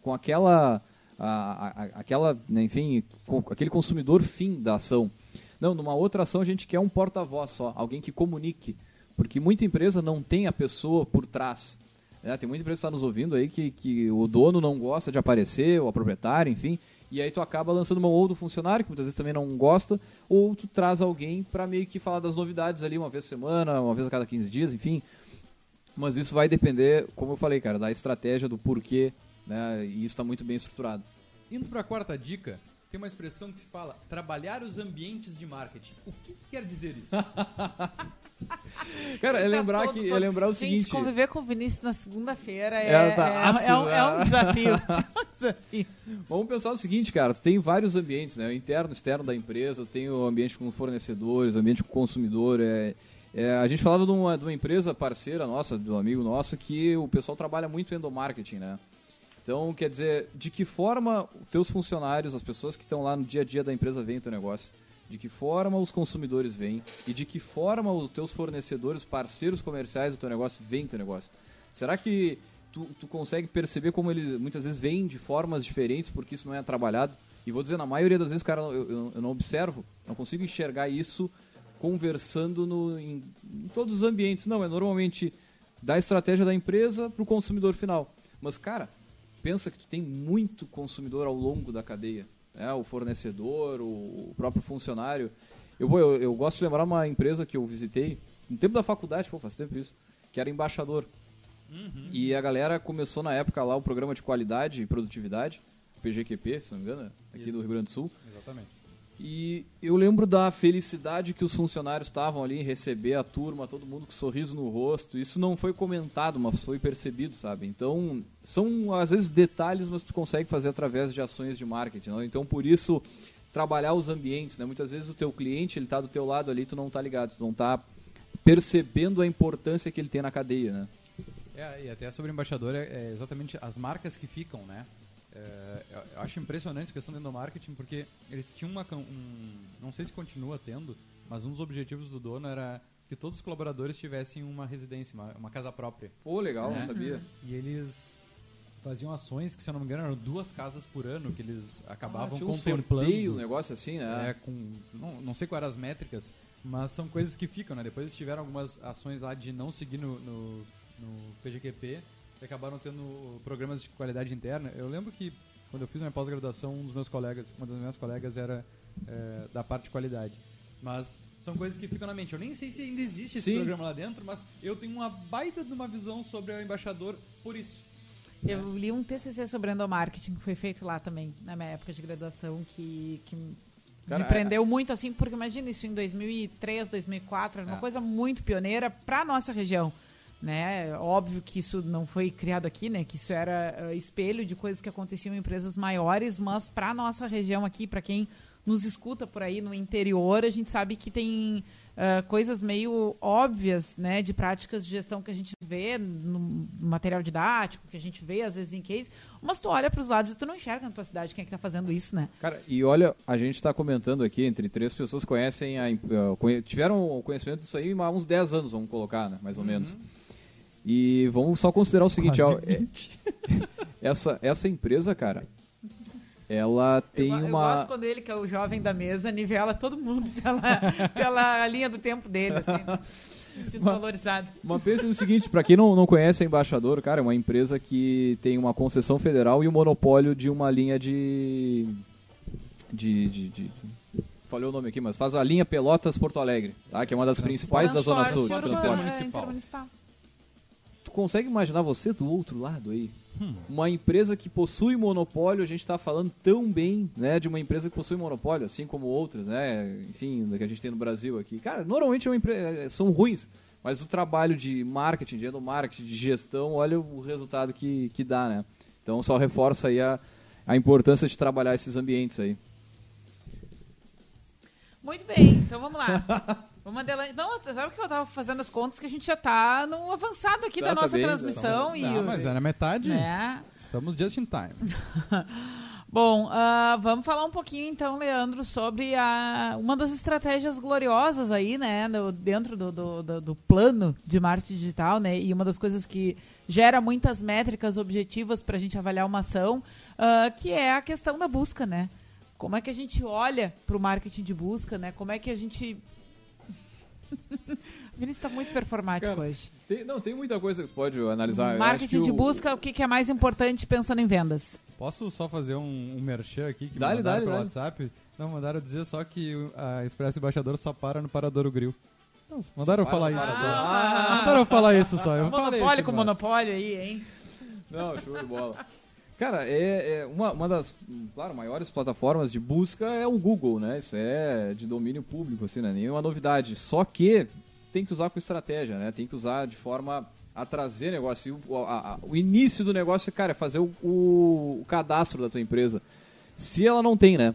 [0.00, 0.82] com aquela,
[1.18, 5.10] a, a, aquela né, enfim, com aquele consumidor fim da ação.
[5.60, 8.76] Não, numa outra ação, a gente quer um porta-voz só, alguém que comunique.
[9.16, 11.76] Porque muita empresa não tem a pessoa por trás.
[12.28, 15.10] É, tem muita empresa que está nos ouvindo aí que, que o dono não gosta
[15.10, 16.78] de aparecer, ou a proprietária, enfim.
[17.10, 19.98] E aí tu acaba lançando uma ou do funcionário, que muitas vezes também não gosta,
[20.28, 23.80] ou tu traz alguém para meio que falar das novidades ali uma vez por semana,
[23.80, 25.02] uma vez a cada 15 dias, enfim.
[25.96, 29.10] Mas isso vai depender, como eu falei, cara, da estratégia, do porquê,
[29.46, 29.86] né?
[29.86, 31.02] E isso está muito bem estruturado.
[31.50, 32.60] Indo para a quarta dica,
[32.90, 35.94] tem uma expressão que se fala trabalhar os ambientes de marketing.
[36.04, 37.16] O que, que quer dizer isso?
[39.20, 40.16] Cara, é Tá lembrar, todo, que, todo.
[40.16, 40.90] é lembrar o Gente, seguinte...
[40.90, 44.18] conviver com o Vinícius na segunda-feira é, É, tá é- ácido, é um, é um
[44.18, 44.24] né?
[44.24, 44.74] desafio.
[44.88, 45.86] É um desafio.
[46.28, 48.48] Vamos pensar o seguinte, cara, tu tem vários ambientes, né?
[48.48, 52.58] O interno, externo da empresa, tem o ambiente com fornecedores, o ambiente com consumidor.
[52.60, 52.94] É,
[53.34, 56.56] é, a gente falava de uma, de uma empresa parceira nossa, de um amigo nosso,
[56.56, 58.78] que o pessoal trabalha muito endomarketing, né?
[59.42, 63.24] Então, quer dizer, de que forma os teus funcionários, as pessoas que estão lá no
[63.24, 64.68] dia a dia da empresa veem o teu negócio?
[65.08, 66.82] De que forma os consumidores veem?
[67.06, 71.30] E de que forma os teus fornecedores, parceiros comerciais do teu negócio veem teu negócio?
[71.72, 72.38] Será que
[72.72, 76.54] tu, tu consegue perceber como eles muitas vezes veem de formas diferentes porque isso não
[76.54, 77.16] é trabalhado?
[77.46, 80.44] E vou dizer, na maioria das vezes, cara, eu, eu, eu não observo, não consigo
[80.44, 81.30] enxergar isso
[81.78, 84.46] conversando no, em, em todos os ambientes.
[84.46, 85.32] Não, é normalmente
[85.82, 88.14] da estratégia da empresa para o consumidor final.
[88.40, 88.90] Mas, cara,
[89.42, 92.26] pensa que tu tem muito consumidor ao longo da cadeia.
[92.58, 92.72] Né?
[92.72, 95.30] O fornecedor, o, próprio funcionário.
[95.78, 98.18] Eu, eu, eu gosto de lembrar uma empresa que eu visitei,
[98.50, 99.94] no tempo da faculdade, pô, faz tempo isso,
[100.32, 101.04] que era embaixador.
[102.10, 105.60] E a galera começou na época lá o programa de qualidade e produtividade,
[106.02, 107.52] PGQP, se não me engano, aqui Isso.
[107.52, 108.10] do Rio Grande do Sul.
[108.30, 108.77] Exatamente.
[109.20, 113.84] E eu lembro da felicidade que os funcionários estavam ali em receber a turma, todo
[113.84, 115.18] mundo com sorriso no rosto.
[115.18, 117.66] Isso não foi comentado, mas foi percebido, sabe?
[117.66, 122.10] Então, são às vezes detalhes, mas tu consegue fazer através de ações de marketing.
[122.10, 122.22] Não?
[122.22, 123.02] Então, por isso,
[123.52, 124.64] trabalhar os ambientes, né?
[124.64, 127.34] Muitas vezes o teu cliente, ele tá do teu lado ali, tu não tá ligado,
[127.36, 127.82] tu não tá
[128.44, 130.88] percebendo a importância que ele tem na cadeia, né?
[131.56, 134.86] É, e até sobre o embaixador, é, é exatamente as marcas que ficam, né?
[135.38, 140.04] É, eu- acho impressionante a questão do endomarketing, porque eles tinham uma, um, não sei
[140.04, 140.96] se continua tendo,
[141.28, 145.32] mas um dos objetivos do dono era que todos os colaboradores tivessem uma residência, uma,
[145.34, 146.10] uma casa própria.
[146.22, 146.80] Pô, legal, Né?
[146.80, 147.20] não sabia.
[147.42, 148.16] E eles
[148.82, 151.82] faziam ações que, se eu não me engano, eram duas casas por ano que eles
[151.86, 153.04] acabavam Ah, tinha um contemplando.
[153.06, 154.30] sorteio, um negócio assim, né?
[154.30, 157.82] É, com, não, não sei quais eram as métricas, mas são coisas que ficam, né?
[157.82, 160.66] Depois eles tiveram algumas ações lá de não seguir no, no,
[160.98, 162.02] no PGQP
[162.40, 164.72] e acabaram tendo programas de qualidade interna.
[164.76, 165.32] Eu lembro que
[165.70, 168.64] quando eu fiz minha pós-graduação, um dos meus colegas, uma das minhas colegas era
[169.06, 170.34] é, da parte de qualidade.
[170.82, 172.32] Mas são coisas que ficam na mente.
[172.32, 173.56] Eu nem sei se ainda existe esse Sim.
[173.56, 177.56] programa lá dentro, mas eu tenho uma baita de uma visão sobre o embaixador por
[177.56, 177.84] isso.
[178.46, 182.00] Eu li um TCC sobre endomarketing que foi feito lá também, na minha época de
[182.00, 183.36] graduação, que, que
[184.06, 187.80] Cara, me prendeu muito, assim, porque imagina isso em 2003, 2004, era uma É.
[187.80, 189.92] coisa muito pioneira para nossa região.
[190.40, 190.96] Né?
[190.98, 193.02] Óbvio que isso não foi criado aqui, né?
[193.04, 197.26] Que isso era eh, espelho de coisas que aconteciam em empresas maiores, mas para nossa
[197.26, 198.28] região aqui, para quem
[198.64, 201.64] nos escuta por aí no interior, a gente sabe que tem
[202.00, 207.20] ah, coisas meio óbvias, né, de práticas de gestão que a gente vê no material
[207.22, 209.10] didático, que a gente vê às vezes em case,
[209.42, 211.44] mas tu olha para os lados e tu não enxerga na tua cidade quem é
[211.44, 212.28] que tá fazendo isso, né?
[212.40, 215.98] Cara, e olha, a gente está comentando aqui, entre três pessoas conhecem a, eh,
[216.38, 219.64] conhe- tiveram o conhecimento disso aí há uns 10 anos, vamos colocar, né, mais ou
[219.64, 219.96] menos.
[220.90, 222.82] E vamos só considerar o seguinte, ó, é-
[224.00, 225.42] essa, essa empresa, cara,
[226.48, 227.74] ela tem eu, eu uma...
[227.74, 230.62] gosto quando ele, que é o jovem da mesa, nivela todo mundo pela,
[231.12, 233.02] pela linha do tempo dele, assim.
[233.54, 234.48] Me sinto Mas- valorizado.
[234.64, 237.78] Mas pense no seguinte, pra quem não, não conhece a Embaixador, cara, é uma empresa
[237.78, 241.86] que tem uma concessão federal e o monopólio de uma linha de...
[242.90, 243.70] de, de, de-
[244.48, 247.04] Falei o nome aqui, mas faz a linha Pelotas-Porto Alegre, tá?
[247.04, 249.68] Que é uma das principais da Zona Sul de Transporte transporte.
[251.18, 253.10] Consegue imaginar você do outro lado aí?
[253.68, 257.90] Uma empresa que possui monopólio, a gente está falando tão bem, né, de uma empresa
[257.90, 261.58] que possui monopólio, assim como outras, né, enfim, que a gente tem no Brasil aqui.
[261.58, 263.48] Cara, normalmente é uma empre- são ruins,
[263.82, 268.48] mas o trabalho de marketing, de endomarketing, de gestão, olha o resultado que, que dá,
[268.48, 268.64] né?
[269.02, 270.20] Então só reforça aí a,
[270.64, 272.56] a importância de trabalhar esses ambientes aí.
[275.02, 276.64] Muito bem, então vamos lá.
[276.88, 277.34] Vamos adelante.
[277.34, 280.64] Não, sabe que eu tava fazendo as contas que a gente já tá no avançado
[280.64, 281.94] aqui Tá, da tá nossa bem, transmissão.
[281.94, 283.10] e Não, o- mas é na metade.
[283.10, 283.60] né?
[283.76, 284.72] Estamos just in time.
[286.10, 291.76] Bom, ah, vamos falar um pouquinho então, Leandro, sobre a, uma das estratégias gloriosas aí,
[291.76, 296.38] né, dentro do, do, do- plano de marketing digital, né, e uma das coisas que
[296.66, 299.82] gera muitas métricas objetivas para a gente avaliar uma ação,
[300.16, 302.08] ah, que é a questão da busca, né?
[302.56, 305.12] Como é que a gente olha para o marketing de busca, né?
[305.12, 305.98] Como é que a gente...
[307.68, 309.70] o Vinícius está muito performático Cara, hoje.
[309.86, 311.64] Tem- não, tem muita coisa que tu pode analisar.
[311.64, 314.26] Eu acho Marketing que de o- busca, o que, que é mais importante pensando em
[314.26, 314.78] vendas?
[314.98, 317.58] Posso só fazer um, um merchan aqui que me Dá-lhe, mandaram dá-lhe, pelo.
[317.64, 318.10] WhatsApp?
[318.38, 321.94] Não, mandaram dizer só que a Expresso Embaixador só para no Paradouro Grill.
[322.50, 323.52] Nossa, mandaram eu falar isso só.
[323.52, 324.36] Ah.
[324.40, 325.36] Mandaram eu falar isso só.
[325.36, 327.26] Eu monopólio com monopólio aí, hein?
[327.90, 328.74] Não, show de bola.
[329.38, 330.92] Cara, é, é uma, uma das,
[331.34, 333.98] claro, maiores plataformas de busca é o Google, né?
[333.98, 336.74] Isso é de domínio público, assim, não é nenhuma novidade.
[336.74, 337.46] Só que
[337.92, 339.12] tem que usar com estratégia, né?
[339.12, 341.60] Tem que usar de forma a trazer negócio.
[341.68, 345.48] O, a- a- o início do negócio, cara, é fazer o, o- o cadastro da
[345.48, 346.02] tua empresa.
[346.56, 347.54] Se ela não tem, né?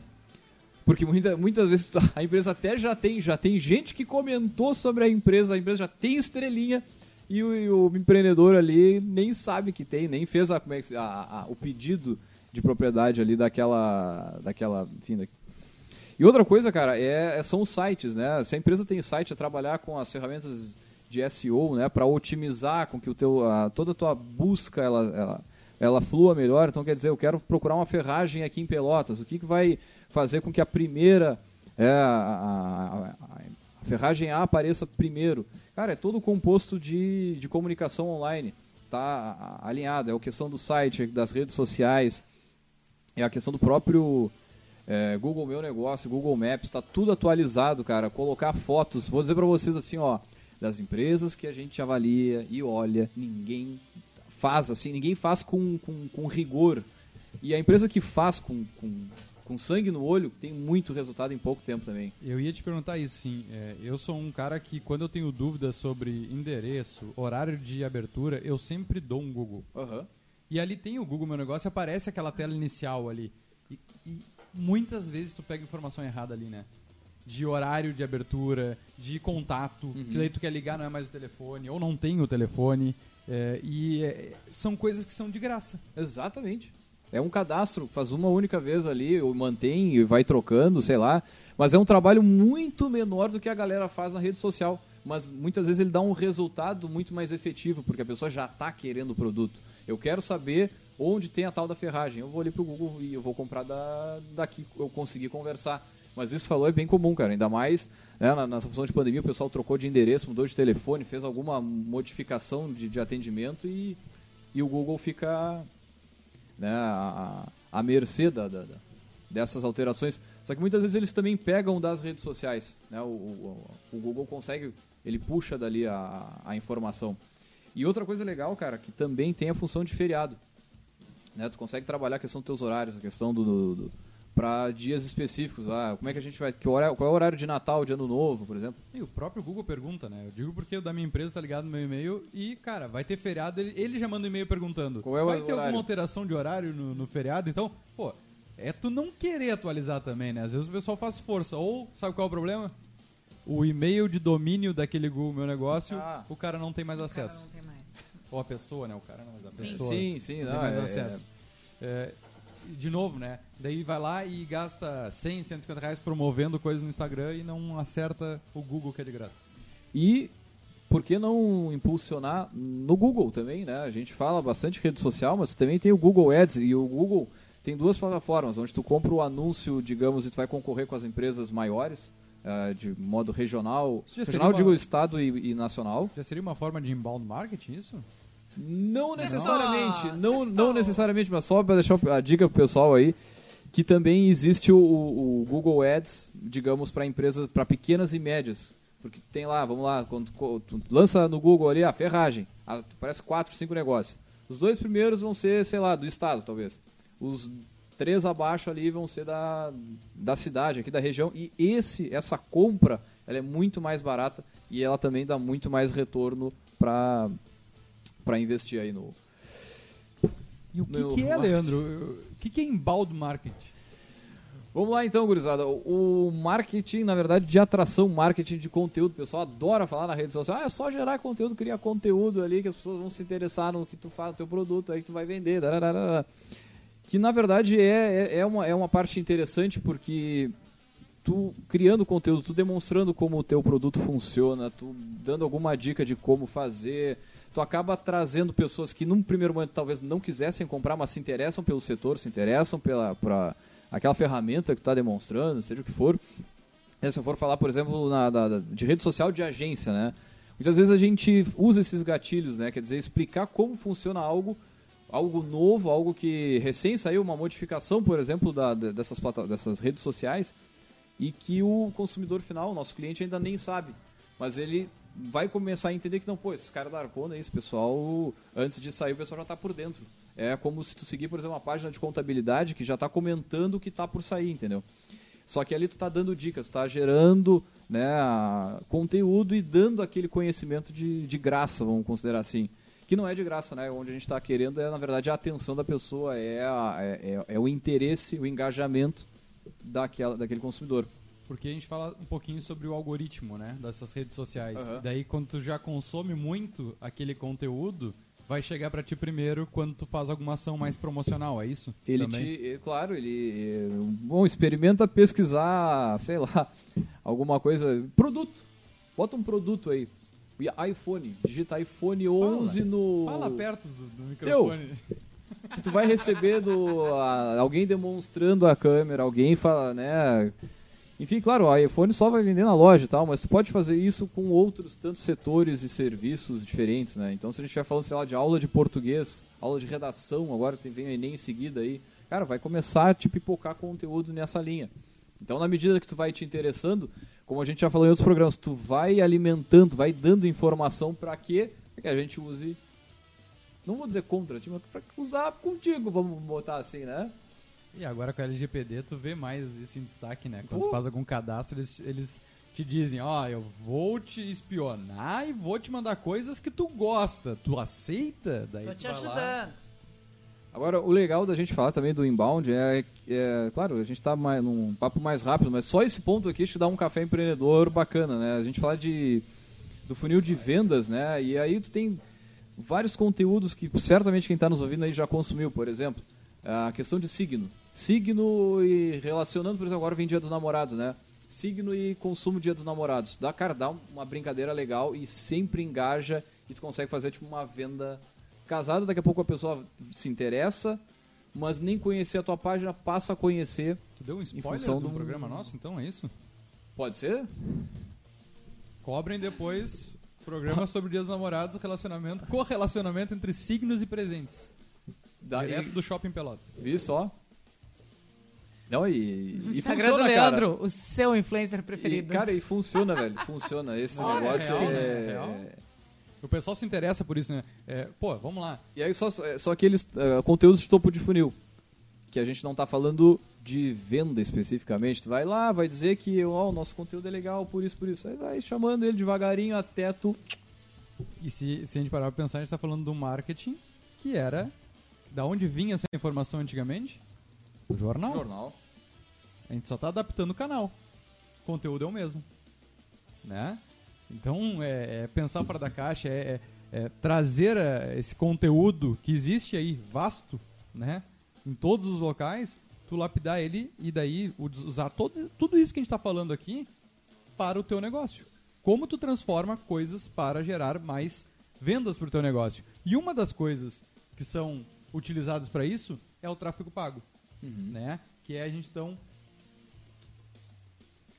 [0.85, 5.03] Porque muita, muitas vezes a empresa até já tem, já tem gente que comentou sobre
[5.03, 6.81] a empresa, a empresa já tem estrelinha
[7.29, 10.81] e o, e o empreendedor ali nem sabe que tem, nem fez a, como é
[10.81, 12.17] que a- a- o pedido
[12.51, 15.27] de propriedade ali daquela, daquela, enfim, da-
[16.19, 18.43] e outra coisa, cara, é, é- são os sites, né?
[18.43, 20.77] Se a empresa tem site, é trabalhar com as ferramentas
[21.09, 25.11] de SEO, né, para otimizar com que o teu, a- toda a tua busca ela,
[25.15, 25.41] ela,
[25.79, 26.69] ela flua melhor.
[26.69, 29.19] Então, quer dizer, eu quero procurar uma ferragem aqui em Pelotas.
[29.19, 29.77] O que, que vai
[30.09, 31.39] fazer com que a primeira,
[31.77, 33.15] é, a, a- a-
[33.81, 35.45] a ferragem A apareça primeiro?
[35.75, 38.53] Cara, é todo composto de, de comunicação online,
[38.91, 40.11] tá alinhado.
[40.11, 42.23] É a questão do site, das redes sociais,
[43.15, 44.29] é a questão do próprio
[44.87, 48.09] é, Google Meu Negócio, Google Maps, está tudo atualizado, cara.
[48.09, 50.19] Colocar fotos, vou dizer para vocês assim, ó,
[50.61, 53.79] das empresas que a gente avalia e olha, ninguém
[54.39, 56.83] faz assim, ninguém faz com, com, com rigor.
[57.41, 59.07] E a empresa que faz com, com,
[59.45, 62.11] com sangue no olho tem muito resultado em pouco tempo também.
[62.21, 63.45] Eu ia te perguntar isso, sim.
[63.51, 68.39] É, eu sou um cara que, quando eu tenho dúvidas sobre endereço, horário de abertura,
[68.43, 69.63] eu sempre dou um Google.
[69.75, 70.07] Aham.
[70.49, 73.31] E ali tem o Google Meu Negócio, aparece aquela tela inicial ali.
[73.71, 74.19] E, e
[74.53, 76.63] muitas vezes tu pega informação errada ali, né?
[77.25, 80.03] De horário de abertura, de contato, Uhum.
[80.05, 82.93] que daí tu quer ligar, não é mais o telefone, ou não tem o telefone.
[83.27, 85.79] é, e é, são coisas que são de graça.
[85.95, 86.71] Exatamente.
[87.13, 91.21] É um cadastro, faz uma única vez ali, ou mantém e vai trocando, sei lá.
[91.55, 94.81] Mas é um trabalho muito menor do que a galera faz na rede social.
[95.05, 98.71] Mas muitas vezes ele dá um resultado muito mais efetivo, porque a pessoa já está
[98.71, 99.61] querendo o produto.
[99.87, 102.21] Eu quero saber onde tem a tal da ferragem.
[102.21, 105.87] Eu vou ali pro Google e eu vou comprar da, daqui eu conseguir conversar.
[106.15, 107.31] Mas isso falou é bem comum, cara.
[107.31, 110.55] Ainda mais né, na, nessa função de pandemia, o pessoal trocou de endereço, mudou de
[110.55, 113.95] telefone, fez alguma modificação de, de atendimento e,
[114.55, 115.63] e o Google fica
[116.57, 118.65] né, a, a mercê da- da-
[119.29, 120.19] dessas alterações.
[120.43, 122.77] Só que muitas vezes eles também pegam das redes sociais.
[122.89, 123.01] Né?
[123.01, 124.73] O, o- o Google consegue,
[125.05, 127.15] ele puxa dali a, a informação.
[127.75, 130.35] E outra coisa legal, cara, que também tem a função de feriado.
[131.35, 131.49] Né?
[131.49, 133.91] Tu consegue trabalhar a questão dos teus horários, a questão do, do, do
[134.35, 135.69] para dias específicos.
[135.69, 136.51] Ah, como é que a gente vai.
[136.51, 138.81] Que horário, qual é o horário de Natal, de Ano Novo, por exemplo?
[138.93, 140.23] E o próprio Google pergunta, né?
[140.25, 143.03] Eu digo porque o da minha empresa tá ligado no meu e-mail e, cara, vai
[143.03, 145.01] ter feriado, ele, ele já manda um e-mail perguntando.
[145.01, 145.61] Qual é o vai ter horário?
[145.61, 147.49] alguma alteração de horário no, no feriado?
[147.49, 148.13] Então, pô,
[148.57, 150.41] é tu não querer atualizar também, né?
[150.41, 151.55] Às vezes o pessoal faz força.
[151.57, 152.71] Ou, sabe qual é o problema?
[153.45, 156.23] O e-mail de domínio daquele Google Meu Negócio, Ah.
[156.29, 157.43] o cara não tem mais O cara acesso.
[157.45, 157.83] não tem mais.
[158.31, 158.95] Ou a pessoa, né?
[158.95, 159.57] O cara não, mas a Sim.
[159.71, 159.89] pessoa.
[159.91, 161.27] Sim, sim, não não, tem mais é- acesso.
[161.81, 162.13] É,
[162.77, 163.39] de novo, né?
[163.59, 168.41] Daí vai lá e gasta 100, 150 reais promovendo coisas no Instagram e não acerta
[168.53, 169.39] o Google que é de graça.
[169.93, 170.29] E
[170.89, 173.77] por que não impulsionar no Google também, né?
[173.79, 177.27] A gente fala bastante rede social, mas também tem o Google Ads e o Google
[177.63, 181.03] tem duas plataformas onde tu compra o anúncio, digamos, e tu vai concorrer com as
[181.03, 182.11] empresas maiores
[182.43, 186.09] eh, de modo regional, regional seria digo uma- estado e, e nacional.
[186.15, 188.03] Já seria uma forma de inbound marketing isso?
[188.57, 190.15] Não necessariamente, Não.
[190.17, 190.53] não, Sextou.
[190.65, 193.15] não necessariamente, mas só para deixar a dica pro pessoal aí,
[193.71, 198.73] que também existe o, o Google Ads, digamos, para empresas, para pequenas e médias.
[199.01, 203.21] Porque tem lá, vamos lá, quando tu lança no Google ali a ferragem, a- parece
[203.21, 204.17] quatro, cinco negócios.
[204.47, 206.79] Os dois primeiros vão ser, sei lá, do estado, talvez.
[207.19, 207.49] Os
[207.97, 209.73] três abaixo ali vão ser da,
[210.15, 211.31] da cidade, aqui da região.
[211.33, 215.91] E esse, essa compra, ela é muito mais barata e ela também dá muito mais
[215.91, 217.29] retorno para
[218.23, 219.13] para investir aí no.
[220.73, 221.37] E o que, Meu que é.
[221.37, 222.17] Leandro?
[222.31, 223.73] O que, que é inbound marketing?
[224.73, 225.67] Vamos lá então, gurizada.
[225.67, 229.11] O o marketing, na verdade, de atração, marketing de conteúdo.
[229.11, 230.57] O pessoal adora falar na rede social.
[230.57, 233.85] Ah, é só gerar conteúdo, criar conteúdo ali que as pessoas vão se interessar no
[233.85, 235.61] que tu faz, no teu produto aí que tu vai vender.
[235.61, 236.25] dararara.
[237.05, 240.49] Que na verdade é, é, é uma, é uma parte interessante porque
[241.23, 246.15] tu criando conteúdo, tu demonstrando como o teu produto funciona, tu dando alguma dica de
[246.15, 247.17] como fazer,
[247.53, 251.63] tu acaba trazendo pessoas que num primeiro momento talvez não quisessem comprar, mas se interessam
[251.63, 253.55] pelo setor, se interessam pela pra
[253.91, 256.19] aquela ferramenta que tu está demonstrando, seja o que for.
[256.99, 258.29] Se eu for falar, por exemplo, na,
[258.71, 260.13] de rede social de agência, né?
[260.57, 262.71] Muitas vezes a gente usa esses gatilhos, né?
[262.71, 264.57] Quer dizer, explicar como funciona algo,
[265.11, 270.53] algo novo, algo que recém saiu, uma modificação, por exemplo, da, dessas, dessas redes sociais,
[271.19, 273.93] e que o consumidor final, o nosso cliente, ainda nem sabe.
[274.39, 278.33] Mas ele vai começar a entender que não, pô, esses caras da Arcona, esse pessoal,
[278.55, 280.03] antes de sair, o pessoal já está por dentro.
[280.35, 283.75] É como se tu seguir, por exemplo, uma página de contabilidade que já está comentando
[283.75, 284.83] o que está por sair, entendeu?
[285.45, 288.09] Só que ali tu está dando dicas, tu está gerando né,
[288.89, 292.69] conteúdo e dando aquele conhecimento de, de graça, vamos considerar assim.
[293.05, 293.91] Que não é de graça, né?
[293.91, 297.19] Onde a gente está querendo é, na verdade, a atenção da pessoa, é, a, é,
[297.21, 299.27] é, é o interesse, o engajamento
[299.83, 301.05] daquela, daquele consumidor.
[301.53, 303.77] Porque a gente fala um pouquinho sobre o algoritmo, né?
[303.79, 304.89] Dessas redes sociais.
[304.89, 305.01] Uhum.
[305.03, 308.11] daí, quando tu já consome muito aquele conteúdo,
[308.49, 311.93] vai chegar para ti primeiro quando tu faz alguma ação mais promocional, é isso?
[312.07, 312.57] Ele Também?
[312.57, 313.87] te, claro, ele
[314.21, 316.71] bom, experimenta pesquisar, sei lá,
[317.23, 318.63] alguma coisa, produto.
[319.15, 320.09] Bota um produto aí.
[320.89, 324.87] iPhone, digita iPhone 11 fala, no Fala perto do, do microfone.
[324.87, 325.17] Deu.
[325.75, 330.51] que tu vai receber do a, alguém demonstrando a câmera, alguém fala, né,
[331.19, 333.95] enfim, claro, o iPhone só vai vender na loja e tal, mas tu pode fazer
[333.95, 337.31] isso com outros tantos setores e serviços diferentes, né?
[337.31, 340.53] Então, se a gente estiver falando, sei lá, de aula de português, aula de redação,
[340.53, 344.59] agora vem o Enem em seguida aí, cara, vai começar a te pipocar conteúdo nessa
[344.59, 344.89] linha.
[345.41, 347.09] Então, na medida que tu vai te interessando,
[347.45, 351.35] como a gente já falou em outros programas, tu vai alimentando, vai dando informação para
[351.37, 351.69] que
[352.01, 352.75] que a gente use
[353.85, 357.29] não vou dizer contra ti, mas para usar contigo, vamos botar assim, né?
[357.95, 360.63] E agora com a LGPD tu vê mais isso em destaque, né?
[360.67, 360.85] Quando uh.
[360.85, 362.41] tu faz algum cadastro, eles, eles
[362.73, 366.87] te dizem, ó, oh, eu vou te espionar e vou te mandar coisas que tu
[366.87, 367.55] gosta.
[367.63, 368.67] Tu aceita?
[368.71, 369.35] Daí Tô te ajudando.
[369.35, 369.69] Lá.
[370.73, 374.35] Agora, o legal da gente falar também do inbound é, é claro, a gente está
[374.35, 378.39] num papo mais rápido, mas só esse ponto aqui te dá um café empreendedor bacana,
[378.39, 378.57] né?
[378.57, 379.43] A gente fala de
[380.07, 381.41] do funil de vendas, né?
[381.43, 382.19] E aí tu tem
[382.75, 386.23] vários conteúdos que certamente quem está nos ouvindo aí já consumiu, por exemplo,
[386.63, 391.15] a questão de signo signo e relacionando, por exemplo, agora vem Dia dos Namorados, né?
[391.47, 393.37] Signo e consumo Dia dos Namorados.
[393.39, 397.63] Dá, cara, dá uma brincadeira legal e sempre engaja e tu consegue fazer tipo uma
[397.63, 398.19] venda
[398.65, 399.05] casada.
[399.05, 400.99] Daqui a pouco a pessoa se interessa,
[401.53, 403.95] mas nem conhecer a tua página, passa a conhecer.
[404.15, 406.29] Tu deu um spoiler do, do programa nosso, então é isso?
[406.95, 407.45] Pode ser?
[409.03, 414.71] Cobrem depois programa sobre Dia dos Namorados, relacionamento, correlacionamento entre signos e presentes.
[415.39, 415.91] Da, Direto e...
[415.91, 416.75] do Shopping Pelotas.
[416.77, 417.31] Vi só.
[418.93, 420.83] Não, e, e Instagram funciona, do Leandro, cara.
[420.85, 422.31] o seu influencer preferido.
[422.31, 423.35] E, cara, e funciona, velho.
[423.39, 423.97] Funciona.
[423.97, 425.31] Esse negócio é, é...
[425.31, 425.75] é...
[426.43, 427.63] O pessoal se interessa por isso, né?
[427.87, 428.79] É, pô, vamos lá.
[428.95, 431.51] E aí só, só aqueles uh, conteúdos de topo de funil.
[432.29, 435.23] Que a gente não está falando de venda especificamente.
[435.23, 438.07] Tu vai lá, vai dizer que oh, o nosso conteúdo é legal, por isso, por
[438.07, 438.27] isso.
[438.27, 440.35] Aí vai chamando ele devagarinho até tu.
[441.41, 443.75] E se, se a gente parar pra pensar, a gente está falando do marketing,
[444.21, 444.69] que era.
[445.31, 447.19] Da onde vinha essa informação antigamente?
[447.89, 448.33] Do jornal.
[448.33, 448.82] Jornal.
[449.69, 450.91] A gente só está adaptando o canal.
[451.61, 452.43] O conteúdo é o mesmo.
[453.43, 453.77] Né?
[454.29, 456.59] Então, é, é pensar fora da caixa, é,
[456.91, 460.59] é, é trazer é, esse conteúdo que existe aí, vasto,
[460.93, 461.23] né?
[461.65, 466.01] em todos os locais, tu lapidar ele e daí usar todo, tudo isso que a
[466.01, 466.87] gente está falando aqui
[467.57, 468.45] para o teu negócio.
[468.81, 471.45] Como tu transforma coisas para gerar mais
[471.79, 472.83] vendas para o teu negócio.
[473.05, 474.03] E uma das coisas
[474.35, 477.21] que são utilizadas para isso é o tráfego pago,
[477.61, 477.91] uhum.
[477.91, 478.19] né?
[478.43, 479.17] Que é a gente então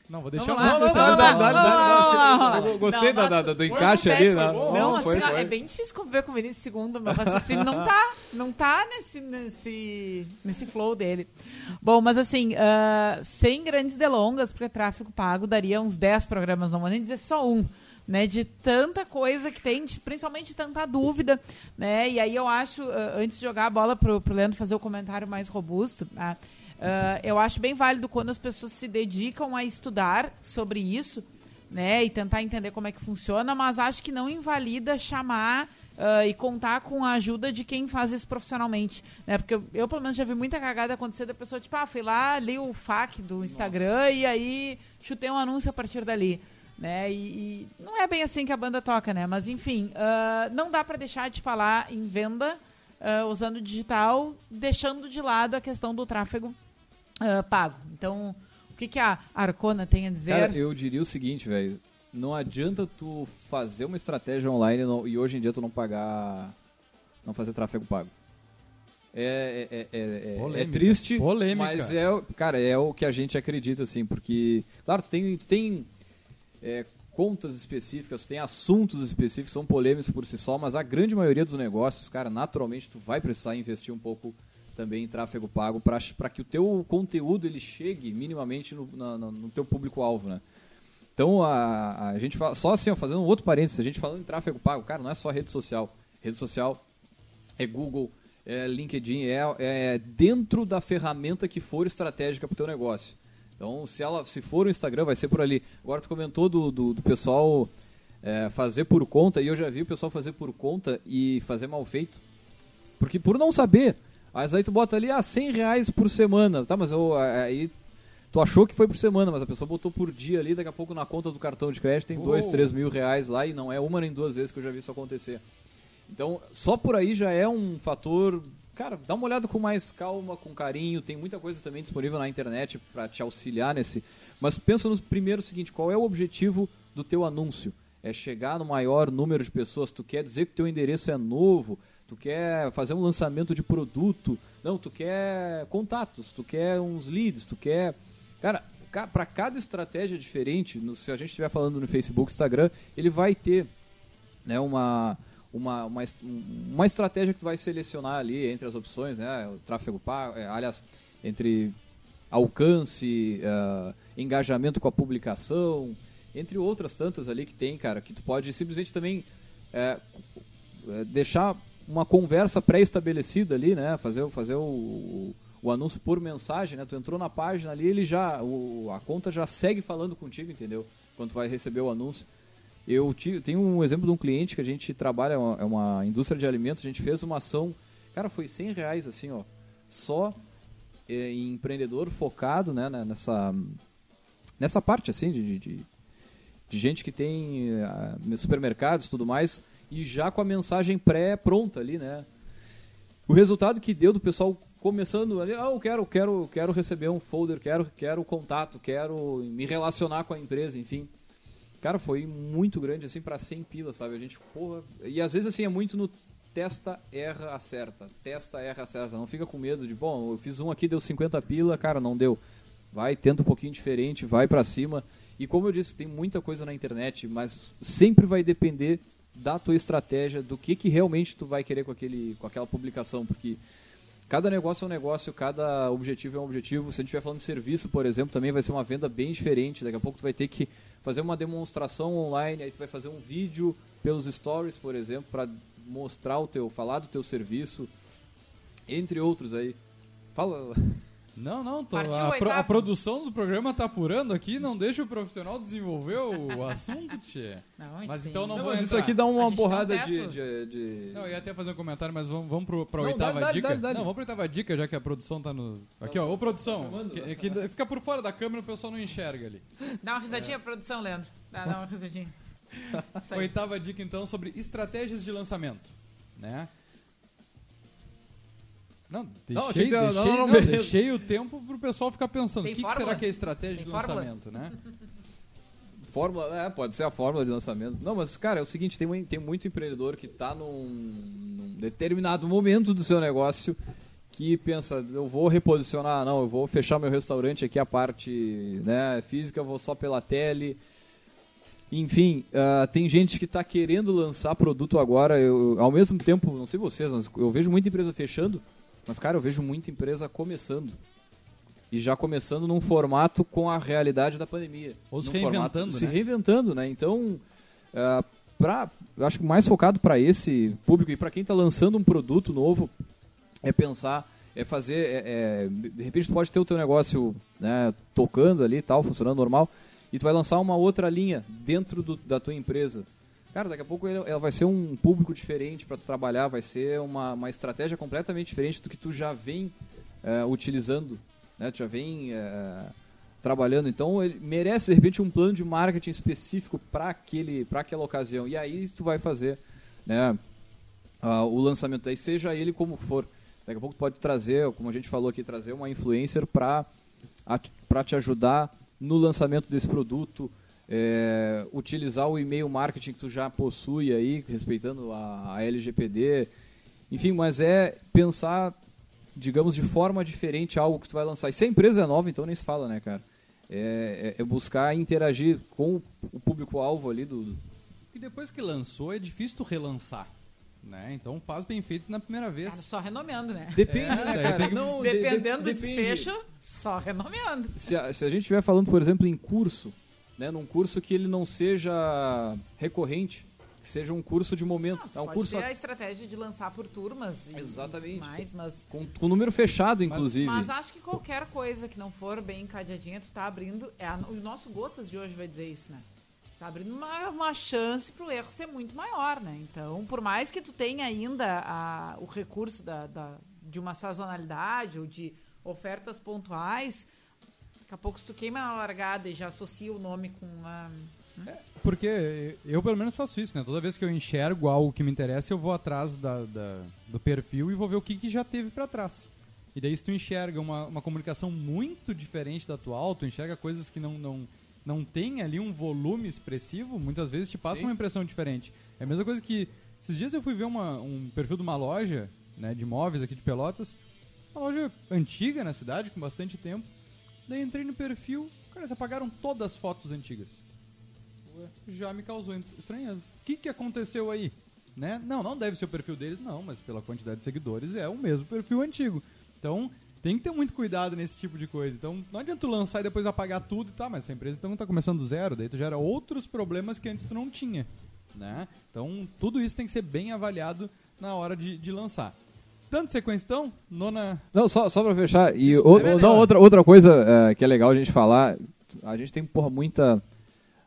[0.07, 4.35] não, vou deixar Vamos não, Gostei não, da, da, do encaixe ali.
[4.35, 7.83] Não, não assim, ó, é bem difícil conviver com o Vinícius segundo, meu raciocínio não
[7.83, 11.27] tá, não tá nesse, nesse, nesse flow dele.
[11.81, 16.81] Bom, mas assim, uh, sem grandes delongas, porque tráfego pago daria uns 10 programas, não
[16.81, 17.65] vou nem dizer só um.
[18.07, 21.41] Né, de tanta coisa que tem, de, principalmente tanta dúvida,
[21.75, 22.07] né?
[22.07, 24.79] E aí eu acho, uh, antes de jogar a bola pro, pro Leandro fazer o
[24.79, 26.37] comentário mais robusto, uh,
[26.79, 31.23] Uh, eu acho bem válido quando as pessoas se dedicam a estudar sobre isso,
[31.71, 35.65] né, e tentar entender como é que funciona, mas acho que não invalida chamar
[35.99, 39.89] uh, e contar com a ajuda de quem faz isso profissionalmente, né, porque eu, eu,
[39.89, 42.73] pelo menos já vi muita cagada acontecer da pessoa, tipo, ah, fui lá, li o
[42.73, 44.11] FAQ do Instagram Nossa.
[44.13, 46.41] e aí chutei um anúncio a partir dali.
[46.79, 47.11] Né?
[47.11, 49.29] E, e, não é bem assim que a banda toca, né?
[49.29, 52.57] Mas enfim, uh, não dá para deixar de falar em venda
[53.29, 56.55] usando digital, deixando de lado a questão do tráfego
[57.21, 57.77] uh, pago.
[57.93, 58.35] Então,
[58.71, 60.33] o que, que a Arcona tem a dizer?
[60.33, 61.81] Cara, eu diria o seguinte, velho.
[62.13, 66.55] Não adianta tu fazer uma estratégia online não, e hoje em dia tu não pagar.
[67.27, 68.09] não fazer tráfego pago.
[69.17, 71.57] É, é, é, é, é triste, Polêmica.
[71.57, 72.05] mas é,
[72.35, 75.87] cara, é o que a gente acredita, assim, porque, claro, tu tem, tu tem
[76.61, 81.45] é, contas específicas, tem assuntos específicos, são polêmicos por si só, mas a grande maioria
[81.45, 84.35] dos negócios, cara, naturalmente tu vai precisar investir um pouco
[84.75, 89.49] também em tráfego pago para que o teu conteúdo ele chegue minimamente no, na, no
[89.51, 90.41] teu público-alvo, né?
[91.13, 94.21] Então, a, a gente fala, só assim, ó, fazendo um outro parênteses, a gente falando
[94.21, 95.97] em tráfego pago, cara, não é só rede social.
[96.21, 96.85] Rede social
[97.57, 98.11] é Google,
[98.45, 103.17] é LinkedIn, é, é dentro da ferramenta que for estratégica para o teu negócio.
[103.55, 105.63] Então, se ela se for o Instagram, vai ser por ali.
[105.85, 107.69] Agora, tu comentou do, do, do pessoal
[108.21, 111.69] é, fazer por conta, e eu já vi o pessoal fazer por conta e fazer
[111.69, 112.19] mal feito.
[112.99, 113.97] Porque por não saber,
[114.35, 116.67] mas aí tu bota ali, ah, 100 reais por semana.
[116.67, 117.71] Tá, mas eu, aí
[118.33, 120.73] tu achou que foi por semana, mas a pessoa botou por dia ali, daqui a
[120.73, 123.73] pouco na conta do cartão de crédito tem 2, 3 mil reais lá, e não
[123.73, 125.41] é uma nem duas vezes que eu já vi isso acontecer.
[126.11, 128.43] Então, só por aí já é um fator.
[128.75, 131.01] Cara, dá uma olhada com mais calma, com carinho.
[131.01, 134.03] Tem muita coisa também disponível na internet para te auxiliar nesse.
[134.41, 137.73] Mas pensa no primeiro seguinte: qual é o objetivo do teu anúncio?
[138.03, 139.91] É chegar no maior número de pessoas.
[139.91, 141.79] Tu quer dizer que o teu endereço é novo?
[142.09, 144.39] Tu quer fazer um lançamento de produto?
[144.63, 147.95] Não, tu quer contatos, tu quer uns leads, tu quer.
[148.41, 148.63] Cara,
[149.13, 153.35] para cada estratégia diferente, no, se a gente estiver falando no Facebook, Instagram, ele vai
[153.35, 153.67] ter
[154.45, 155.17] né, uma
[155.55, 159.47] uma, uma, uma estratégia que tu vai selecionar ali entre as opções, né?
[159.47, 160.83] O tráfego pago, é, aliás,
[161.23, 161.73] entre
[162.29, 165.97] alcance, uh, engajamento com a publicação,
[166.35, 169.25] entre outras tantas ali que tem, cara, que tu pode simplesmente também
[169.73, 170.01] é,
[171.07, 171.57] deixar
[171.87, 173.97] uma conversa pré-estabelecida ali, né?
[173.99, 176.85] Fazer, fazer o, o, anúncio por mensagem, né?
[176.85, 180.87] Tu entrou na página ali, ele já, o, a conta já segue falando contigo, entendeu?
[181.17, 182.27] Quando vai receber o anúncio.
[182.87, 186.05] Eu tenho um exemplo de um cliente que a gente trabalha, é uma, é uma
[186.05, 187.75] indústria de alimentos, a gente fez uma ação,
[188.15, 189.43] cara, foi 100 reais assim, ó,
[189.89, 190.35] só
[191.09, 193.55] é, em empreendedor focado, né, nessa,
[194.61, 195.87] nessa parte, assim, de, de,
[196.69, 199.63] de gente que tem uh, supermercados e tudo mais,
[200.01, 202.25] e já com a mensagem pré-pronta ali, né.
[203.27, 207.19] O resultado que deu do pessoal começando ali, ah, eu quero, quero, quero receber um
[207.19, 211.09] folder, quero, quero contato, quero me relacionar com a empresa, enfim.
[211.81, 214.15] Cara, foi muito grande, assim, para 100 pilas, sabe?
[214.15, 214.83] A gente, porra...
[215.03, 216.11] E às vezes, assim, é muito no
[216.53, 218.07] testa, erra, acerta.
[218.23, 219.17] Testa, erra, acerta.
[219.17, 222.17] Não fica com medo de, bom, eu fiz um aqui, deu 50 pila, cara, não
[222.17, 222.39] deu.
[222.93, 225.03] Vai, tenta um pouquinho diferente, vai para cima.
[225.39, 229.01] E como eu disse, tem muita coisa na internet, mas sempre vai depender
[229.35, 233.27] da tua estratégia, do que, que realmente tu vai querer com, aquele, com aquela publicação,
[233.27, 233.57] porque
[234.29, 236.93] cada negócio é um negócio, cada objetivo é um objetivo.
[236.93, 239.33] Se a gente estiver falando de serviço, por exemplo, também vai ser uma venda bem
[239.33, 239.85] diferente.
[239.85, 240.69] Daqui a pouco tu vai ter que
[241.03, 245.49] fazer uma demonstração online, aí tu vai fazer um vídeo pelos stories, por exemplo, para
[245.87, 247.89] mostrar o teu, falar do teu serviço,
[248.89, 249.75] entre outros aí.
[250.35, 250.75] Fala.
[251.37, 255.07] Não, não, tô, a, pro, a, produção do programa tá apurando aqui, não deixa o
[255.07, 257.59] profissional desenvolver o assunto, tchê.
[257.77, 261.13] Não, mas então não, não vou mas Isso aqui dá uma borrada de, de, de,
[261.13, 263.53] Não, eu ia até fazer um comentário, mas vamos, vamos pro, pra não, oitava dá,
[263.53, 263.69] dica.
[263.71, 265.83] Dá, dá, não, vamos pra oitava dica, já que a produção tá no...
[266.01, 269.47] Aqui, ó, ô produção, que, que, fica por fora da câmera, o pessoal não enxerga
[269.47, 269.63] ali.
[270.03, 270.59] Dá uma risadinha, é.
[270.59, 271.29] produção, Leandro.
[271.51, 272.29] Dá, dá uma risadinha.
[273.37, 275.93] Oitava dica, então, sobre estratégias de lançamento,
[276.37, 276.69] né?
[279.15, 282.65] Não, deixei, não, deixei, não, não, não, deixei o tempo pro pessoal ficar pensando.
[282.65, 284.15] O que, que, será que é estratégia Tem de fórmula?
[284.17, 284.73] lançamento, né?
[286.11, 287.99] Fórmula, é, pode ser a fórmula de lançamento.
[288.01, 292.47] Não, mas, cara, é o seguinte, tem, tem muito empreendedor que está num, num, determinado
[292.47, 293.77] momento do seu negócio
[294.31, 299.25] que pensa, eu vou reposicionar, não, eu vou fechar meu restaurante aqui, a parte né,
[299.27, 300.77] física, eu vou só pela tele.
[301.91, 305.41] Enfim, uh, tem gente que está querendo lançar produto agora.
[305.41, 308.63] Eu, ao mesmo tempo, não sei vocês, mas eu vejo muita empresa fechando
[309.07, 310.93] mas, cara, eu vejo muita empresa começando.
[311.93, 314.97] E já começando num formato com a realidade da pandemia.
[315.11, 315.99] Ou se reinventando, formato, né?
[315.99, 316.89] Se reinventando, né?
[316.89, 317.39] Então,
[317.93, 318.25] uh,
[318.59, 322.03] pra, eu acho que mais focado para esse público e para quem está lançando um
[322.03, 322.91] produto novo,
[323.63, 327.95] é pensar, é fazer, é, é, de repente tu pode ter o teu negócio né,
[328.15, 329.69] tocando ali tal, funcionando normal,
[330.13, 333.05] e tu vai lançar uma outra linha dentro do, da tua empresa.
[333.55, 337.01] Cara, daqui a pouco ela vai ser um público diferente para tu trabalhar, vai ser
[337.01, 339.73] uma, uma estratégia completamente diferente do que tu já vem
[340.25, 341.17] é, utilizando,
[341.57, 341.71] né?
[341.71, 342.87] Tu já vem é,
[343.41, 343.89] trabalhando.
[343.89, 347.17] Então, ele merece, de repente, um plano de marketing específico para
[347.75, 348.49] aquela ocasião.
[348.49, 349.57] E aí tu vai fazer
[350.05, 350.37] né,
[351.23, 352.09] o lançamento.
[352.09, 353.25] Aí seja ele como for.
[353.65, 356.85] Daqui a pouco tu pode trazer, como a gente falou aqui, trazer uma influencer para
[358.05, 360.51] te ajudar no lançamento desse produto,
[360.89, 366.49] é, utilizar o e-mail marketing que tu já possui aí, respeitando a, a LGPD,
[367.11, 368.75] enfim, mas é pensar,
[369.37, 371.49] digamos, de forma diferente algo que tu vai lançar.
[371.49, 373.23] E se a empresa é nova, então nem se fala, né, cara?
[373.69, 376.01] É, é, é buscar interagir com
[376.33, 377.57] o público-alvo ali do...
[378.15, 380.29] E depois que lançou, é difícil tu relançar.
[380.83, 381.15] Né?
[381.15, 382.69] Então faz bem feito na primeira vez.
[382.69, 383.69] Cara, só renomeando, né?
[383.75, 384.69] Depende, é, né, cara?
[384.69, 387.71] Não, Dependendo de, de, do desfecho, só renomeando.
[387.75, 389.93] Se a, se a gente estiver falando, por exemplo, em curso,
[390.39, 393.47] né, num curso que ele não seja recorrente,
[393.83, 395.09] que seja um curso de momento.
[395.15, 397.47] Não, é um pode curso ter a estratégia de lançar por turmas.
[397.51, 398.17] E, Exatamente.
[398.17, 400.47] E mais, mas, com, com número fechado, inclusive.
[400.47, 403.93] mas acho que qualquer coisa que não for bem encadeadinha, tu tá abrindo.
[403.99, 406.01] É a- o nosso Gotas de hoje vai dizer isso, né?
[406.59, 409.59] Tá abrindo uma, uma chance pro erro ser muito maior, né?
[409.71, 414.99] Então, por mais que tu tenha ainda a- o recurso da, da- de uma sazonalidade
[414.99, 415.33] ou de
[415.63, 417.07] ofertas pontuais,
[417.85, 420.91] daqui a pouco se tu queima na largada e já associa o nome com uma.
[421.83, 423.65] Porque eu, pelo menos, faço isso, né?
[423.65, 427.19] Toda vez que eu enxergo algo que me interessa, eu vou atrás da, da- do
[427.21, 429.29] perfil e vou ver o que, que já teve pra trás.
[429.77, 433.91] E daí, se tu enxerga uma, uma comunicação muito diferente da atual, tu enxerga coisas
[433.91, 434.49] que não, não,
[434.87, 437.87] não tem ali um volume expressivo, muitas vezes te passa Sim.
[437.87, 438.73] uma impressão diferente.
[438.99, 439.69] É a mesma coisa que...
[440.01, 443.35] Esses dias eu fui ver uma- um perfil de uma loja né, de imóveis aqui
[443.35, 443.97] de Pelotas,
[444.55, 446.85] uma loja antiga na cidade, com bastante tempo.
[447.49, 450.65] Daí entrei no perfil, cara, eles apagaram todas as fotos antigas
[451.89, 453.21] já me causou estranheza.
[453.21, 454.53] O que, que aconteceu aí?
[454.97, 455.21] Né?
[455.25, 458.17] Não, não deve ser o perfil deles, não, mas pela quantidade de seguidores é o
[458.17, 459.23] mesmo perfil antigo.
[459.59, 459.91] Então,
[460.23, 461.97] tem que ter muito cuidado nesse tipo de coisa.
[461.97, 464.77] Então, não adianta tu lançar e depois apagar tudo e tá, mas essa empresa então
[464.77, 467.87] tá começando do zero, daí tu gera outros problemas que antes tu não tinha.
[468.35, 468.69] Né?
[468.91, 470.89] Então, tudo isso tem que ser bem avaliado
[471.21, 472.37] na hora de, de lançar.
[472.95, 474.41] Tanto sequência, então, nona.
[474.53, 475.57] Não, só, só pra fechar.
[475.57, 478.57] E o- é não, outra, outra coisa é, que é legal a gente falar,
[479.03, 480.23] a gente tem, porra, muita,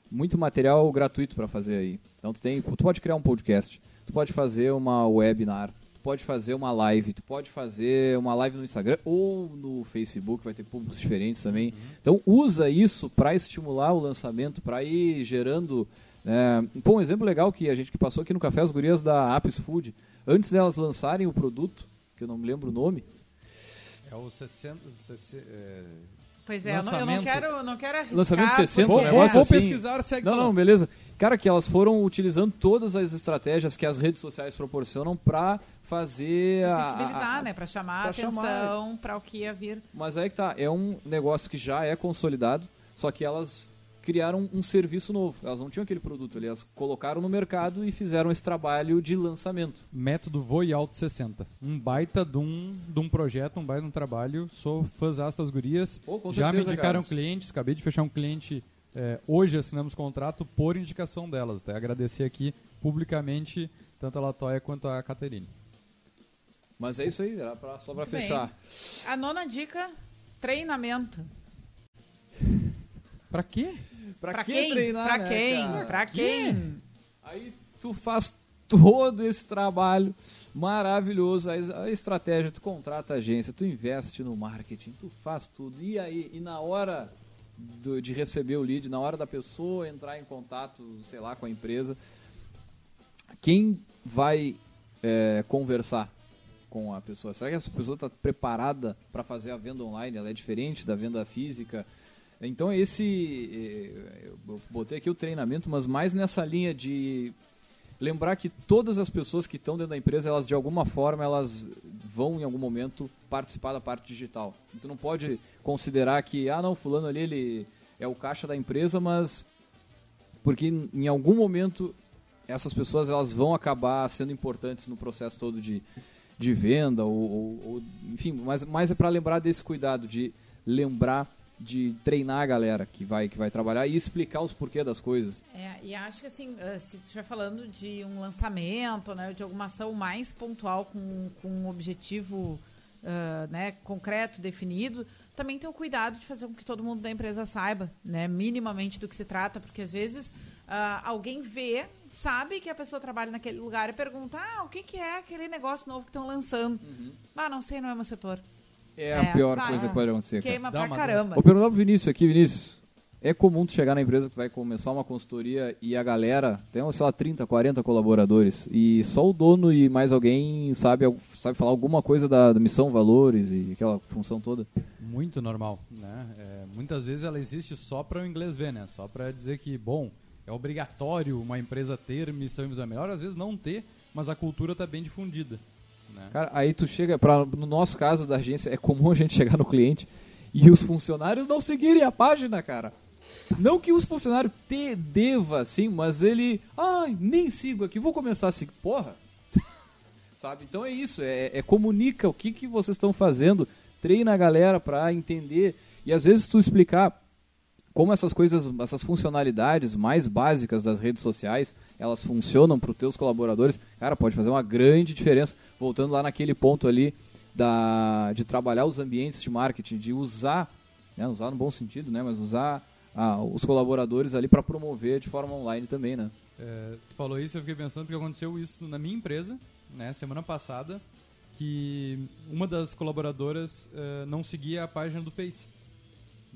[0.09, 1.99] muito material gratuito pra fazer aí.
[2.17, 6.23] Então tu, tem, tu pode criar um podcast, tu pode fazer uma webinar, tu pode
[6.23, 10.63] fazer uma live, tu pode fazer uma live no Instagram ou no Facebook, vai ter
[10.63, 11.73] públicos diferentes também.
[12.01, 15.85] Então usa isso pra estimular o lançamento, pra ir gerando...
[16.25, 19.01] É, pô, um exemplo legal que a gente que passou aqui no Café as Gurias
[19.01, 19.93] da Apps Food,
[20.25, 21.85] antes delas lançarem o produto,
[22.17, 23.03] que eu não me lembro o nome,
[24.11, 24.79] É o 60.
[26.45, 27.23] Pois é, eu não, eu não Lançamento.
[27.23, 28.17] quero, não quero arriscar.
[28.17, 29.53] Lançamento 60, porque- um Vou, vou, vou assim.
[29.53, 30.87] pesquisar, segue Não, não, beleza.
[31.17, 36.65] Cara, que elas foram utilizando todas as estratégias que as redes sociais proporcionam pra fazer
[36.65, 37.51] a, sensibilizar, a- né?
[37.53, 39.81] Pra chamar pra a atenção para o que ia vir.
[39.93, 42.65] Mas aí que tá, é um negócio que já é consolidado,
[42.95, 43.65] só que elas
[44.07, 45.37] criaram um serviço novo.
[45.45, 49.17] Elas não tinham aquele produto, ali, elas colocaram no mercado e fizeram esse trabalho de
[49.17, 49.85] lançamento.
[49.91, 51.45] Método Voe Alto 60.
[51.61, 54.47] Um baita de um, de um projeto, um baita de um trabalho.
[54.49, 55.97] Sou fãzasto das gurias.
[55.99, 57.09] Pô, com Já me certeza, indicaram Carlos.
[57.09, 58.63] clientes, acabei de fechar um cliente.
[58.95, 61.61] é, hoje assinamos contrato por indicação delas.
[61.61, 65.49] Até agradecer aqui publicamente tanto a Latoya quanto a Caterine.
[66.79, 68.21] Mas é isso aí, era pra- só pra Muito bem.
[68.21, 68.57] fechar.
[69.05, 69.91] A nona dica,
[70.39, 71.19] treinamento.
[73.29, 73.75] Pra quê?
[74.19, 74.71] Pra, Pra que quem?
[74.71, 75.61] treinar, pra né, quem?
[75.67, 75.85] cara?
[75.85, 76.75] Pra quem?
[77.23, 78.35] Aí tu faz
[78.67, 80.13] todo esse trabalho
[80.53, 85.81] maravilhoso, a estratégia, tu contrata a agência, tu investe no marketing, tu faz tudo.
[85.81, 87.11] E aí, e na hora
[87.57, 91.45] do- de receber o lead, na hora da pessoa entrar em contato, sei lá, com
[91.45, 91.95] a empresa,
[93.41, 94.55] quem vai
[95.03, 96.11] é, conversar
[96.69, 97.33] com a pessoa?
[97.33, 100.17] Será que essa pessoa está preparada para fazer a venda online?
[100.17, 101.85] Ela é diferente da venda física?
[102.41, 107.33] Então esse, eh, eu botei aqui o treinamento, mas mais nessa linha de
[107.99, 111.65] lembrar que todas as pessoas que estão dentro da empresa, elas de alguma forma, elas
[112.13, 114.53] vão em algum momento participar da parte digital.
[114.75, 117.67] Então não pode considerar que, ah não, fulano ali, ele
[117.99, 119.43] é o caixa da empresa, mas
[120.43, 121.93] porque em- algum momento
[122.47, 125.81] essas pessoas elas vão acabar sendo importantes no processo todo de,
[126.37, 127.83] de venda ou, ou- ou-
[128.13, 130.31] enfim, mas, mas é para lembrar desse cuidado de
[130.65, 131.27] lembrar
[131.59, 135.43] de treinar a galera que vai que vai trabalhar e explicar os porquê das coisas.
[135.55, 139.65] É, e acho que assim, eh, se estiver falando de um lançamento, né, de alguma
[139.65, 142.59] ação mais pontual com, com um objetivo
[143.03, 147.09] ah, né, concreto, definido, também tem o cuidado de fazer com que todo mundo da
[147.09, 150.33] empresa saiba, né, minimamente do que se trata, porque às vezes
[150.67, 154.83] ah, alguém vê, sabe que a pessoa trabalha naquele lugar e pergunta, ah, o que,
[154.83, 156.79] que é aquele negócio novo que estão lançando?
[157.35, 158.41] Ah, não sei, não é meu setor.
[158.97, 159.87] É, É, a pior vai, coisa é.
[159.87, 160.41] que pode acontecer.
[160.41, 160.51] cara.
[160.51, 161.35] Queima Dá pra uma- caramba.
[161.35, 162.77] Vou perguntar pro Vinícius aqui, Vinícius.
[163.19, 166.83] É comum tu chegar na empresa que vai começar uma consultoria e a galera tem,
[166.91, 171.71] sei lá, 30, 40 colaboradores e só o dono e mais alguém sabe, sabe falar
[171.71, 174.67] alguma coisa da, da missão, valores e aquela função toda.
[174.99, 176.27] Muito normal, né?
[176.37, 178.85] É, muitas vezes ela existe só para o inglês ver, né?
[178.85, 180.11] Só para dizer que, bom,
[180.45, 182.83] é obrigatório uma empresa ter missão e visão.
[182.83, 183.83] É melhor às vezes não ter,
[184.13, 185.59] mas a cultura está bem difundida.
[186.17, 186.29] Né?
[186.31, 189.57] Cara, aí tu chega, pra, no nosso caso da agência, é comum a gente chegar
[189.57, 190.07] no cliente
[190.53, 192.91] e os funcionários não seguirem a página, cara.
[193.57, 196.59] Não que os funcionários te deva, assim, mas ele.
[196.75, 198.73] Ai, nem sigo aqui, vou começar a seguir.
[198.81, 199.15] Porra!
[200.35, 200.65] Sabe?
[200.67, 203.67] Então é isso, é, é comunica o que, que vocês estão fazendo,
[204.01, 205.75] treina a galera pra entender.
[206.05, 207.21] E às vezes tu explicar
[207.97, 213.17] como essas coisas, essas funcionalidades mais básicas das redes sociais, elas funcionam para os teus
[213.17, 215.55] colaboradores, cara, pode fazer uma grande diferença.
[215.79, 217.11] Voltando lá naquele ponto ali
[217.55, 220.71] da, de trabalhar os ambientes de marketing, de usar,
[221.17, 225.27] né, usar no bom sentido, né, mas usar ah, os colaboradores ali para promover de
[225.27, 226.29] forma online também, né?
[226.59, 229.57] É, tu falou isso, eu fiquei pensando porque aconteceu isso na minha empresa,
[229.95, 231.01] né, semana passada,
[231.57, 235.76] que uma das colaboradoras uh, não seguia a página do Face.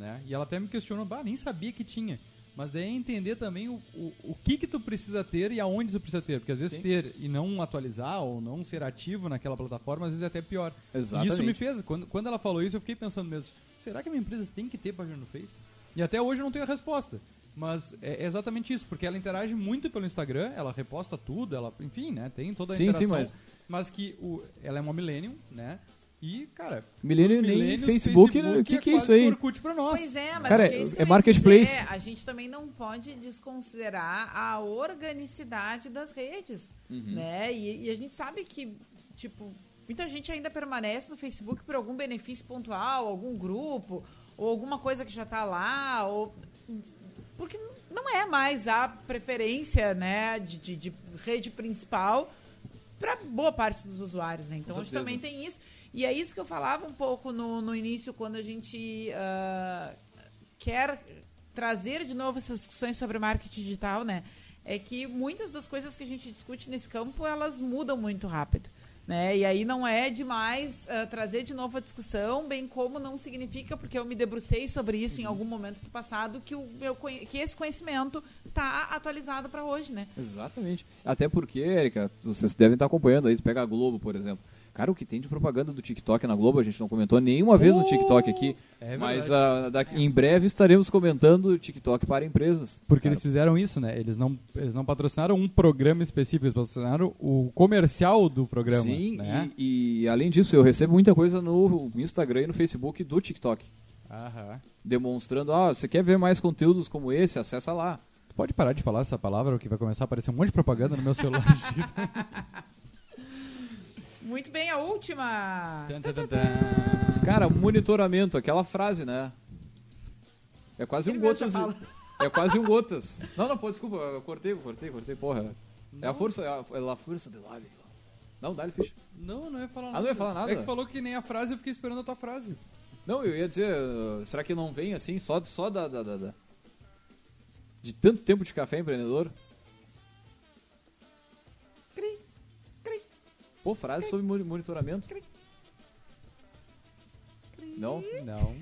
[0.01, 0.19] Né?
[0.25, 2.19] E ela até me questionou, bah, nem sabia que tinha.
[2.55, 5.91] Mas daí é entender também o, o, o que que tu precisa ter e aonde
[5.91, 6.39] tu precisa ter.
[6.39, 6.81] Porque às vezes Sim.
[6.81, 10.73] ter e não atualizar ou não ser ativo naquela plataforma, às vezes é até pior.
[10.91, 11.31] Exatamente.
[11.31, 14.09] E isso me fez, quando, quando ela falou isso, eu fiquei pensando mesmo, será que
[14.09, 15.53] a minha empresa tem que ter página no Face?
[15.95, 17.21] E até hoje eu não tenho a resposta.
[17.55, 22.11] Mas é exatamente isso, porque ela interage muito pelo Instagram, ela reposta tudo, ela, enfim,
[22.11, 23.07] né, tem toda a sim, interação.
[23.07, 23.35] Sim, mas...
[23.67, 25.79] mas que o, ela é uma millennium, né?
[26.21, 29.35] E, cara, milênio nem Facebook, Facebook o que, é que é isso aí?
[29.59, 29.99] Pra nós.
[29.99, 31.71] Pois é, mas cara, o que é, isso é marketplace.
[31.71, 37.15] Dizer, a gente também não pode desconsiderar a organicidade das redes, uhum.
[37.15, 37.51] né?
[37.51, 38.77] E, e, a gente sabe que,
[39.15, 39.51] tipo,
[39.87, 44.03] muita gente ainda permanece no Facebook por algum benefício pontual, algum grupo,
[44.37, 46.35] ou alguma coisa que já está lá, ou
[47.35, 47.59] porque
[47.89, 50.93] não é mais a preferência, né, de, de, de
[51.25, 52.31] rede principal
[53.01, 54.57] para boa parte dos usuários, né?
[54.57, 55.59] Então, a gente também tem isso.
[55.91, 59.97] E é isso que eu falava um pouco no, no início, quando a gente uh,
[60.59, 61.03] quer
[61.53, 64.23] trazer de novo essas discussões sobre marketing digital, né?
[64.63, 68.69] É que muitas das coisas que a gente discute nesse campo, elas mudam muito rápido.
[69.11, 69.39] Né?
[69.39, 73.75] E aí não é demais uh, trazer de novo a discussão, bem como não significa,
[73.75, 75.23] porque eu me debrucei sobre isso uhum.
[75.23, 79.91] em algum momento do passado, que, o meu, que esse conhecimento está atualizado para hoje,
[79.91, 80.07] né?
[80.17, 80.85] Exatamente.
[81.03, 84.39] Até porque, Erika, vocês devem estar acompanhando aí, pega a Globo, por exemplo.
[84.73, 87.57] Cara, o que tem de propaganda do TikTok na Globo, a gente não comentou nenhuma
[87.57, 88.55] vez no TikTok aqui.
[88.79, 92.81] É mas uh, daqui, em breve estaremos comentando o TikTok para empresas.
[92.87, 93.13] Porque cara.
[93.13, 93.99] eles fizeram isso, né?
[93.99, 98.83] Eles não, eles não patrocinaram um programa específico, eles patrocinaram o comercial do programa.
[98.83, 99.51] Sim, né?
[99.57, 103.65] e, e, além disso, eu recebo muita coisa no Instagram e no Facebook do TikTok.
[104.09, 104.61] Aham.
[104.83, 107.37] Demonstrando, oh, você quer ver mais conteúdos como esse?
[107.37, 107.99] Acessa lá.
[108.35, 110.95] Pode parar de falar essa palavra, que vai começar a aparecer um monte de propaganda
[110.95, 111.43] no meu celular.
[114.31, 115.85] Muito bem, a última.
[117.25, 119.29] Cara, monitoramento, aquela frase, né?
[120.79, 121.53] É quase Ele um gotas.
[122.17, 123.19] É quase um gotas.
[123.35, 125.43] Não, não, pô, desculpa, eu cortei, eu cortei, cortei, porra.
[125.43, 125.55] Não.
[126.01, 127.59] É a força, é a, é a força de lá.
[128.39, 128.93] Não, dá-lhe ficha.
[129.19, 129.97] Não, não ia falar nada.
[129.97, 130.49] Ah, não ia falar nada?
[130.49, 132.57] É que tu falou que nem a frase, eu fiquei esperando a tua frase.
[133.05, 133.75] Não, eu ia dizer,
[134.27, 136.33] será que não vem assim, só, só da, da, da, da,
[137.83, 139.29] de tanto tempo de café empreendedor?
[143.63, 145.07] Pô, frase sobre monitoramento?
[147.77, 148.03] Não?
[148.25, 148.55] Não.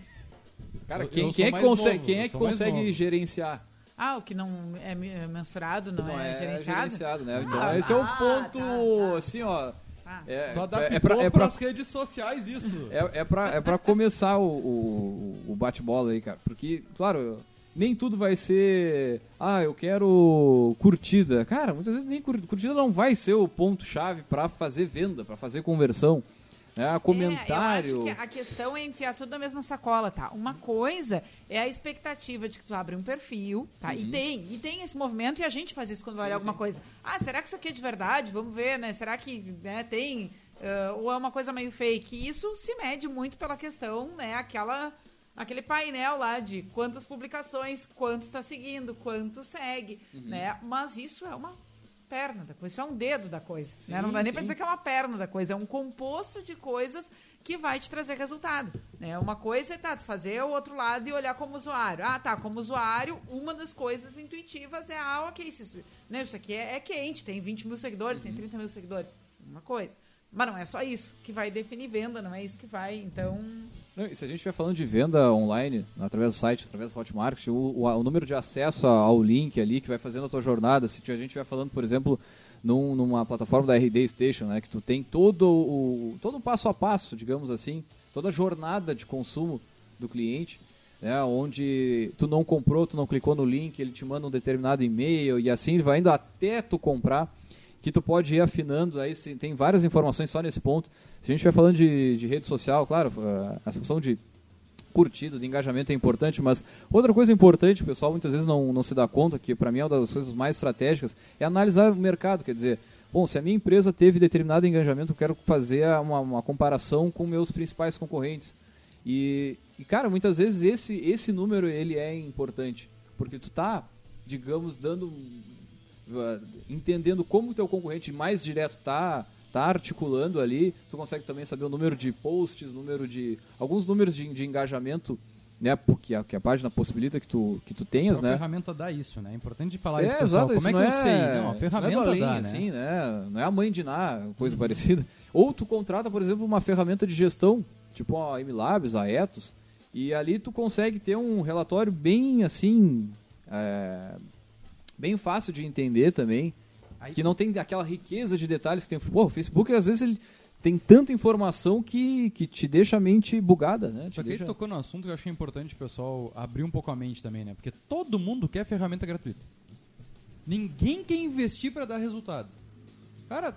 [0.88, 3.66] Cara, quem, eu quem é que consegue, quem é que consegue gerenciar?
[3.98, 4.50] Ah, o que não
[4.82, 6.80] é, é mensurado não, não é, é, gerenciado?
[6.80, 7.44] gerenciado né?
[7.46, 9.18] Então, ah, esse é o ah, ponto, tá, tá.
[9.18, 9.74] assim, ó.
[10.06, 10.24] Ah.
[10.26, 12.88] É, tu adaptou é pra, é pras redes sociais isso.
[12.92, 16.40] É, é, pra, é pra começar o, o, o bate-bola aí, cara.
[16.44, 17.42] Porque, claro,
[17.80, 21.46] nem tudo vai ser, ah, eu quero curtida.
[21.46, 25.64] Cara, muitas vezes nem curtida não vai ser o ponto-chave para fazer venda, para fazer
[25.64, 26.22] conversão.
[26.78, 27.90] É, comentário.
[27.90, 30.30] É, eu acho que a questão é enfiar tudo na mesma sacola, tá?
[30.32, 33.90] Uma coisa é a expectativa de que tu abre um perfil, tá?
[33.90, 33.96] Uhum.
[33.96, 36.54] E tem, e tem esse movimento e a gente faz isso quando sim, vai alguma
[36.54, 36.58] sim.
[36.58, 36.82] coisa.
[37.02, 38.32] Ah, será que isso aqui é de verdade?
[38.34, 38.92] Vamos ver, né?
[38.94, 42.28] Será que né, tem uh, ou é uma coisa meio fake?
[42.28, 44.36] Isso se mede muito pela questão, né?
[44.36, 44.94] Aquela
[45.36, 50.22] aquele painel lá de quantas publicações, quanto está seguindo, quanto segue, uhum.
[50.22, 50.60] né?
[50.62, 51.54] Mas isso é uma
[52.10, 54.02] perna da coisa, isso é um dedo da coisa, sim, né?
[54.02, 56.56] Não dá nem para dizer que é uma perna da coisa, é um composto de
[56.56, 57.10] coisas
[57.44, 59.18] que vai te trazer resultado, né?
[59.20, 62.04] Uma coisa é tá, fazer o outro lado e olhar como usuário.
[62.04, 66.24] Ah, tá, como usuário, uma das coisas intuitivas é, ah, ok, isso, né?
[66.24, 68.24] isso aqui é, é quente, tem 20 mil seguidores, uhum.
[68.24, 69.12] tem 30 mil seguidores,
[69.46, 69.96] uma coisa.
[70.32, 73.40] Mas não é só isso que vai definir venda, não é isso que vai, então...
[74.00, 77.46] Não, se a gente estiver falando de venda online, através do site, através do Hotmart,
[77.50, 80.88] o, o, o, número de acesso ao link ali que vai fazendo a tua jornada,
[80.88, 82.18] se a gente estiver falando, por exemplo,
[82.64, 86.70] num, numa plataforma da RD Station, né, que tu tem todo o, todo o passo
[86.70, 87.84] a passo, digamos assim,
[88.14, 89.60] toda a jornada de consumo
[90.00, 90.62] do cliente,
[91.02, 94.82] né, onde tu não comprou, tu não clicou no link, ele te manda um determinado
[94.82, 97.30] e-mail e assim ele vai indo até tu comprar,
[97.82, 100.90] que tu pode ir afinando, aí tem várias informações só nesse ponto.
[101.22, 103.12] Se a gente estiver falando de, de rede social, claro,
[103.66, 104.18] a função de
[104.92, 108.84] curtida, de engajamento é importante, mas outra coisa importante, o pessoal muitas vezes não, não
[108.84, 111.96] se dá conta, que para mim é uma das coisas mais estratégicas, é analisar o
[111.96, 112.80] mercado, quer dizer,
[113.14, 117.26] bom, se a minha empresa teve determinado engajamento, eu quero fazer uma, uma comparação com
[117.26, 118.54] meus principais concorrentes.
[119.06, 122.90] E e, cara, muitas vezes esse, esse número ele é importante.
[123.18, 123.88] Porque tu tá,
[124.26, 125.14] digamos, dando.
[126.10, 130.74] Uh, entendendo como o teu concorrente mais direto tá, tá articulando ali.
[130.90, 133.38] Tu consegue também saber o número de posts, número de.
[133.60, 135.18] alguns números de, de engajamento.
[135.62, 138.32] Né, porque a, que a página possibilita que tu, que tu tenhas, a né?
[138.32, 139.32] ferramenta dá isso, né?
[139.34, 140.50] É importante falar É, isso, pessoal.
[140.50, 141.12] exato, Como é que eu não sei?
[141.12, 142.40] é- Não, a ferramenta não é além, dá, né?
[142.40, 143.28] assim, né?
[143.30, 145.06] Não é a mãe de Ná, coisa parecida.
[145.34, 149.52] Ou tu contrata, por exemplo, uma ferramenta de gestão, tipo a MLabs, a Ethos,
[149.94, 153.10] e ali tu consegue ter um relatório bem assim,
[153.52, 154.16] é,
[155.00, 156.54] bem fácil de entender também,
[157.16, 159.00] que não tem aquela riqueza de detalhes que tem.
[159.00, 160.20] Pô, o Facebook às vezes ele
[160.62, 164.10] tem tanta informação que, que te deixa a mente bugada, né?
[164.10, 166.64] Te Só que aí deixa- tocou no assunto que eu achei importante o pessoal abrir
[166.64, 167.54] um pouco a mente também, né?
[167.54, 169.40] Porque todo mundo quer ferramenta gratuita.
[170.46, 172.50] Ninguém quer investir para dar resultado.
[173.30, 173.56] Cara,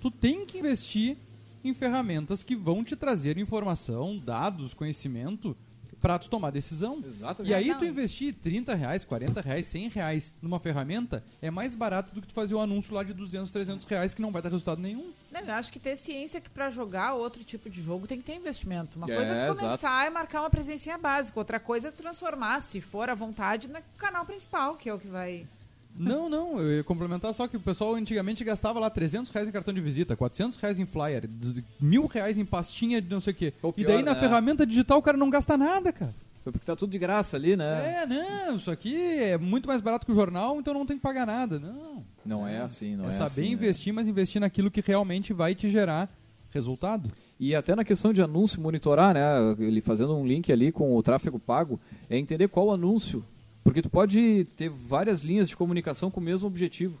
[0.00, 1.16] tu tem que investir
[1.64, 5.56] em ferramentas que vão te trazer informação, dados, conhecimento
[6.00, 7.02] para tu tomar decisão.
[7.04, 7.50] Exatamente.
[7.50, 12.14] E aí tu investir 30 reais, 40 reais, 100 reais numa ferramenta é mais barato
[12.14, 14.48] do que tu fazer um anúncio lá de 200, 300 reais que não vai dar
[14.48, 15.12] resultado nenhum.
[15.30, 18.24] Não, eu acho que ter ciência que pra jogar outro tipo de jogo tem que
[18.24, 18.96] ter investimento.
[18.98, 19.60] Uma É, coisa é tu exato.
[19.60, 23.78] começar e marcar uma presencinha básica, outra coisa é transformar, se for à vontade, no
[23.96, 25.46] canal principal, que é o que vai.
[25.98, 29.52] Não, não, eu ia complementar só que o pessoal antigamente gastava lá 300 reais em
[29.52, 31.28] cartão de visita, 400 reais em flyer,
[31.80, 33.52] mil reais em pastinha de não sei o quê.
[33.62, 34.20] Ou e daí na né?
[34.20, 36.14] ferramenta digital o cara não gasta nada, cara.
[36.44, 38.02] Porque tá tudo de graça ali, né?
[38.02, 41.02] É, não, isso aqui é muito mais barato que o jornal, então não tem que
[41.02, 41.58] pagar nada.
[41.58, 42.04] Não.
[42.24, 43.48] Não é assim, não é, é saber assim, né?
[43.48, 46.08] investir, mas investir naquilo que realmente vai te gerar
[46.50, 47.10] resultado.
[47.38, 49.22] E até na questão de anúncio, monitorar, né?
[49.58, 51.78] Ele fazendo um link ali com o tráfego pago,
[52.08, 53.24] é entender qual anúncio.
[53.64, 56.98] Porque tu pode ter várias linhas de comunicação com o mesmo objetivo.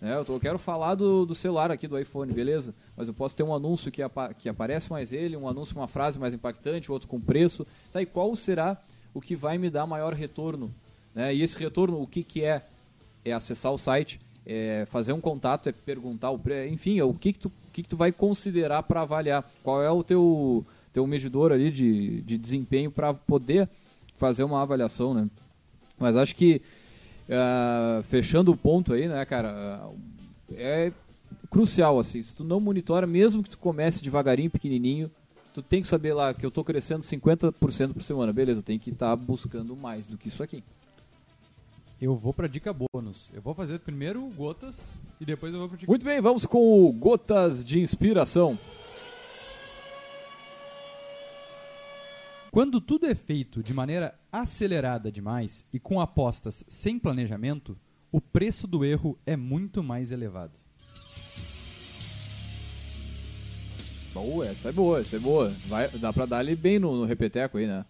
[0.00, 0.14] né?
[0.16, 2.72] eu, tô- eu quero falar do, do celular aqui, do iPhone, beleza?
[2.96, 5.80] Mas eu posso ter um anúncio que, apa- que aparece mais ele, um anúncio com
[5.80, 7.66] uma frase mais impactante, outro com preço.
[7.92, 8.80] Tá, e qual será
[9.12, 10.70] o que vai me dar maior retorno?
[11.14, 11.34] Né?
[11.34, 12.64] E esse retorno, o que, que é?
[13.24, 17.12] É acessar o site, é fazer um contato, é perguntar o preço, enfim, é o
[17.12, 19.50] que, que, tu, que, que tu vai considerar para avaliar?
[19.62, 23.68] Qual é o teu, teu medidor ali de, de desempenho para poder
[24.16, 25.28] fazer uma avaliação, né?
[26.00, 26.62] Mas acho que,
[27.28, 29.86] ah, fechando o ponto aí, né, cara,
[30.54, 30.90] é
[31.50, 35.10] crucial, assim, se tu não monitora, mesmo que tu comece devagarinho, pequenininho,
[35.52, 38.80] tu tem que saber lá que eu tô crescendo 50% por semana, beleza, eu tenho
[38.80, 40.64] que estar buscando mais do que isso aqui.
[42.00, 43.30] Eu vou pra dica bônus.
[43.34, 44.90] Eu vou fazer primeiro gotas
[45.20, 48.58] e depois eu vou pro dica Muito bem, vamos com o Gotas de Inspiração.
[52.50, 57.78] Quando tudo é feito de maneira acelerada demais e com apostas sem planejamento,
[58.10, 60.58] o preço do erro é muito mais elevado.
[64.12, 65.54] Boa, essa é boa, essa é boa.
[65.68, 67.86] Vai, dá pra dar ali bem no, no repeteco aí, né?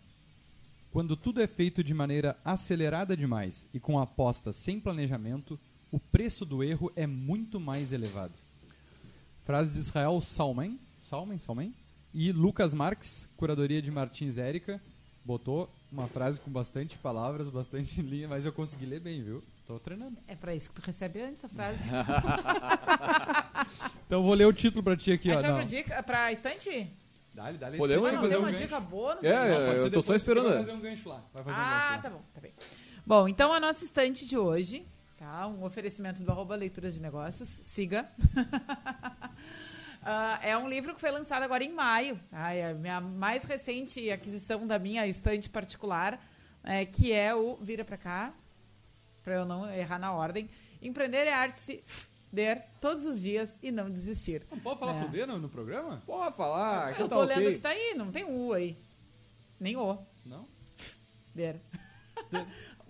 [0.92, 5.58] Quando tudo é feito de maneira acelerada demais e com apostas sem planejamento,
[5.90, 8.34] o preço do erro é muito mais elevado.
[9.46, 11.74] Frase de Israel Salmen, Salmen, Salmen
[12.12, 14.80] e Lucas Marques, curadoria de Martins Érica,
[15.24, 19.42] botou uma frase com bastante palavras, bastante linha, mas eu consegui ler bem, viu?
[19.66, 20.16] Tô treinando.
[20.26, 21.88] É pra isso que tu recebe antes a frase.
[24.06, 25.34] Então eu vou ler o título pra ti aqui, ó.
[25.38, 25.56] Achou Não.
[25.58, 26.90] pra, dica, pra estante?
[27.32, 27.76] Dale, dale.
[27.78, 28.62] Podemos Ah, não, fazer tem um uma gancho.
[28.64, 29.14] dica boa?
[29.14, 29.48] Não É.
[29.50, 30.58] Não, pode eu ser tô só esperando, Vai né?
[30.64, 31.24] fazer um gancho lá.
[31.32, 31.98] Vai fazer um gancho Ah, lá.
[32.02, 32.52] tá bom, tá bem.
[33.06, 34.84] Bom, então a nossa estante de hoje,
[35.16, 35.46] tá?
[35.46, 38.08] Um oferecimento do arroba Leituras de Negócios, siga.
[40.02, 42.18] Ah, é um livro que foi lançado agora em maio.
[42.30, 42.52] tá?
[42.52, 46.18] É a minha mais recente aquisição da minha estante particular,
[46.64, 48.32] é, que é o Vira Pra Cá,
[49.22, 50.48] pra eu não errar na ordem.
[50.80, 51.84] Empreender é arte se
[52.32, 54.42] der todos os dias e não desistir.
[54.50, 55.02] Não pode falar É.
[55.02, 56.02] fuder no, no programa?
[56.06, 57.36] Pode falar, aqui eu tá tô ok.
[57.36, 58.78] lendo que tá aí, não tem U aí.
[59.58, 59.98] Nem O.
[60.24, 60.48] Não?
[61.34, 61.60] Der.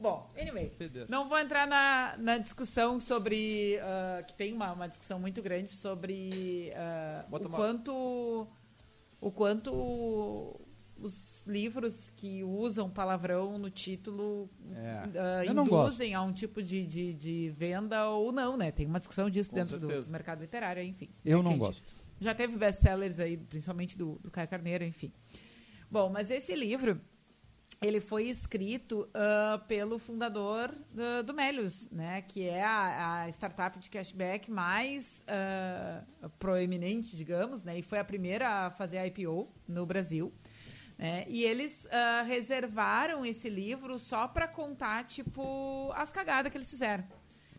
[0.00, 0.72] Bom, anyway.
[1.08, 3.78] Não vou entrar na, na discussão sobre.
[3.82, 6.72] ah, que tem uma, uma discussão muito grande sobre
[7.28, 8.48] Bota o quanto.
[9.20, 10.58] O quanto
[10.96, 15.52] os livros que usam palavrão no título É.
[15.52, 18.70] não induzem a um tipo de, de, de venda ou não, né?
[18.70, 20.10] Tem uma discussão disso Com dentro do certeza.
[20.10, 21.10] mercado literário, enfim.
[21.24, 21.94] Eu É não gente gosto.
[22.20, 25.10] Já teve best-sellers aí, principalmente do, do Caio Carneiro, enfim.
[25.90, 27.00] Bom, mas esse livro,
[27.82, 32.20] ele foi escrito ah, pelo fundador do, do Melius, né?
[32.20, 36.02] Que é a, a startup de cashback mais ah,
[36.38, 37.78] proeminente, digamos, né?
[37.78, 40.30] E foi a primeira a fazer IPO no Brasil.
[40.98, 41.24] né?
[41.26, 47.04] E eles ah, reservaram esse livro só para contar, tipo, as cagadas que eles fizeram.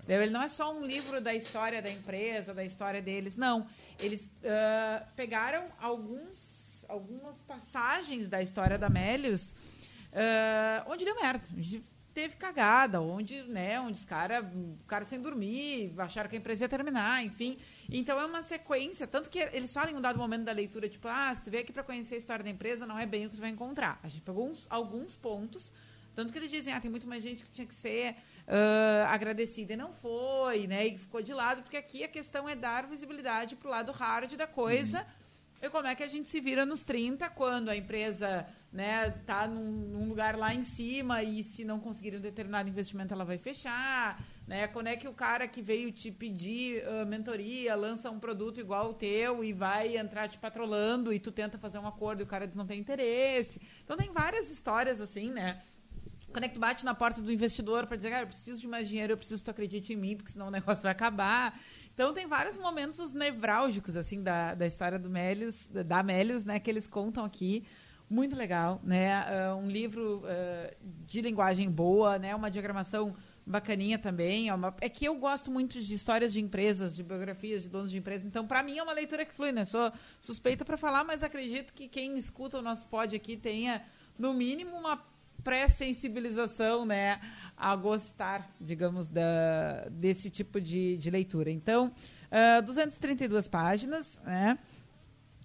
[0.08, 3.66] Ele não é só um livro da história da empresa, da história deles, não.
[4.00, 9.56] Eles ah, pegaram alguns, algumas passagens da história da Melius
[10.12, 11.84] uh, onde deu merda, onde
[12.14, 14.46] teve cagada, onde, né, onde os caras
[14.88, 17.58] cara sem dormir, acharam que a empresa ia terminar, enfim.
[17.90, 21.08] Então é uma sequência, tanto que eles falam em um dado momento da leitura, tipo,
[21.08, 23.30] ah, se tu veio aqui para conhecer a história da empresa, não é bem o
[23.30, 24.00] que você vai encontrar.
[24.04, 25.72] A gente pegou uns, alguns pontos,
[26.14, 28.16] tanto que eles dizem, ah, tem muito mais gente que tinha que ser
[28.48, 32.56] uh, agradecida e não foi, né, e ficou de lado, porque aqui a questão é
[32.56, 35.68] dar visibilidade para o lado hard da coisa, uhum.
[35.68, 39.48] e como é que a gente se vira nos 30, quando a empresa né, tá
[39.48, 43.38] num, num, lugar lá em cima e se não conseguir um determinado investimento ela vai
[43.38, 44.66] fechar, né?
[44.68, 48.92] Quando é que o cara que veio te pedir uh, mentoria lança um produto igual
[48.92, 52.28] o teu e vai entrar te patrolando e tu tenta fazer um acordo e o
[52.28, 53.62] cara diz não tem interesse.
[53.84, 55.60] Então tem várias histórias assim, né?
[56.32, 58.68] Quando é que tu bate na porta do investidor para dizer, cara, eu preciso de
[58.70, 61.60] mais dinheiro, eu preciso que tu acredite em mim, porque senão o negócio vai acabar.
[61.94, 66.70] Então tem vários momentos nevrálgicos assim da, da história do Melius, da Melius, né, que
[66.70, 67.66] eles contam aqui
[68.12, 69.24] muito legal, né?
[69.24, 72.36] Uh, um livro uh, de linguagem boa, né?
[72.36, 74.50] Uma diagramação bacaninha também.
[74.50, 74.76] É, uma...
[74.82, 78.28] é, que eu gosto muito de histórias de empresas, de biografias de donos de empresas.
[78.28, 79.64] Então, para mim é uma leitura que flui, né?
[79.64, 83.82] Sou suspeita para falar, mas acredito que quem escuta o nosso pod aqui tenha,
[84.20, 85.02] no mínimo, uma
[85.42, 87.20] pré-sensibilização, né,
[87.58, 91.50] a gostar, digamos, da, desse tipo de, de leitura.
[91.50, 94.60] Então, uh, ah, 232 páginas, né?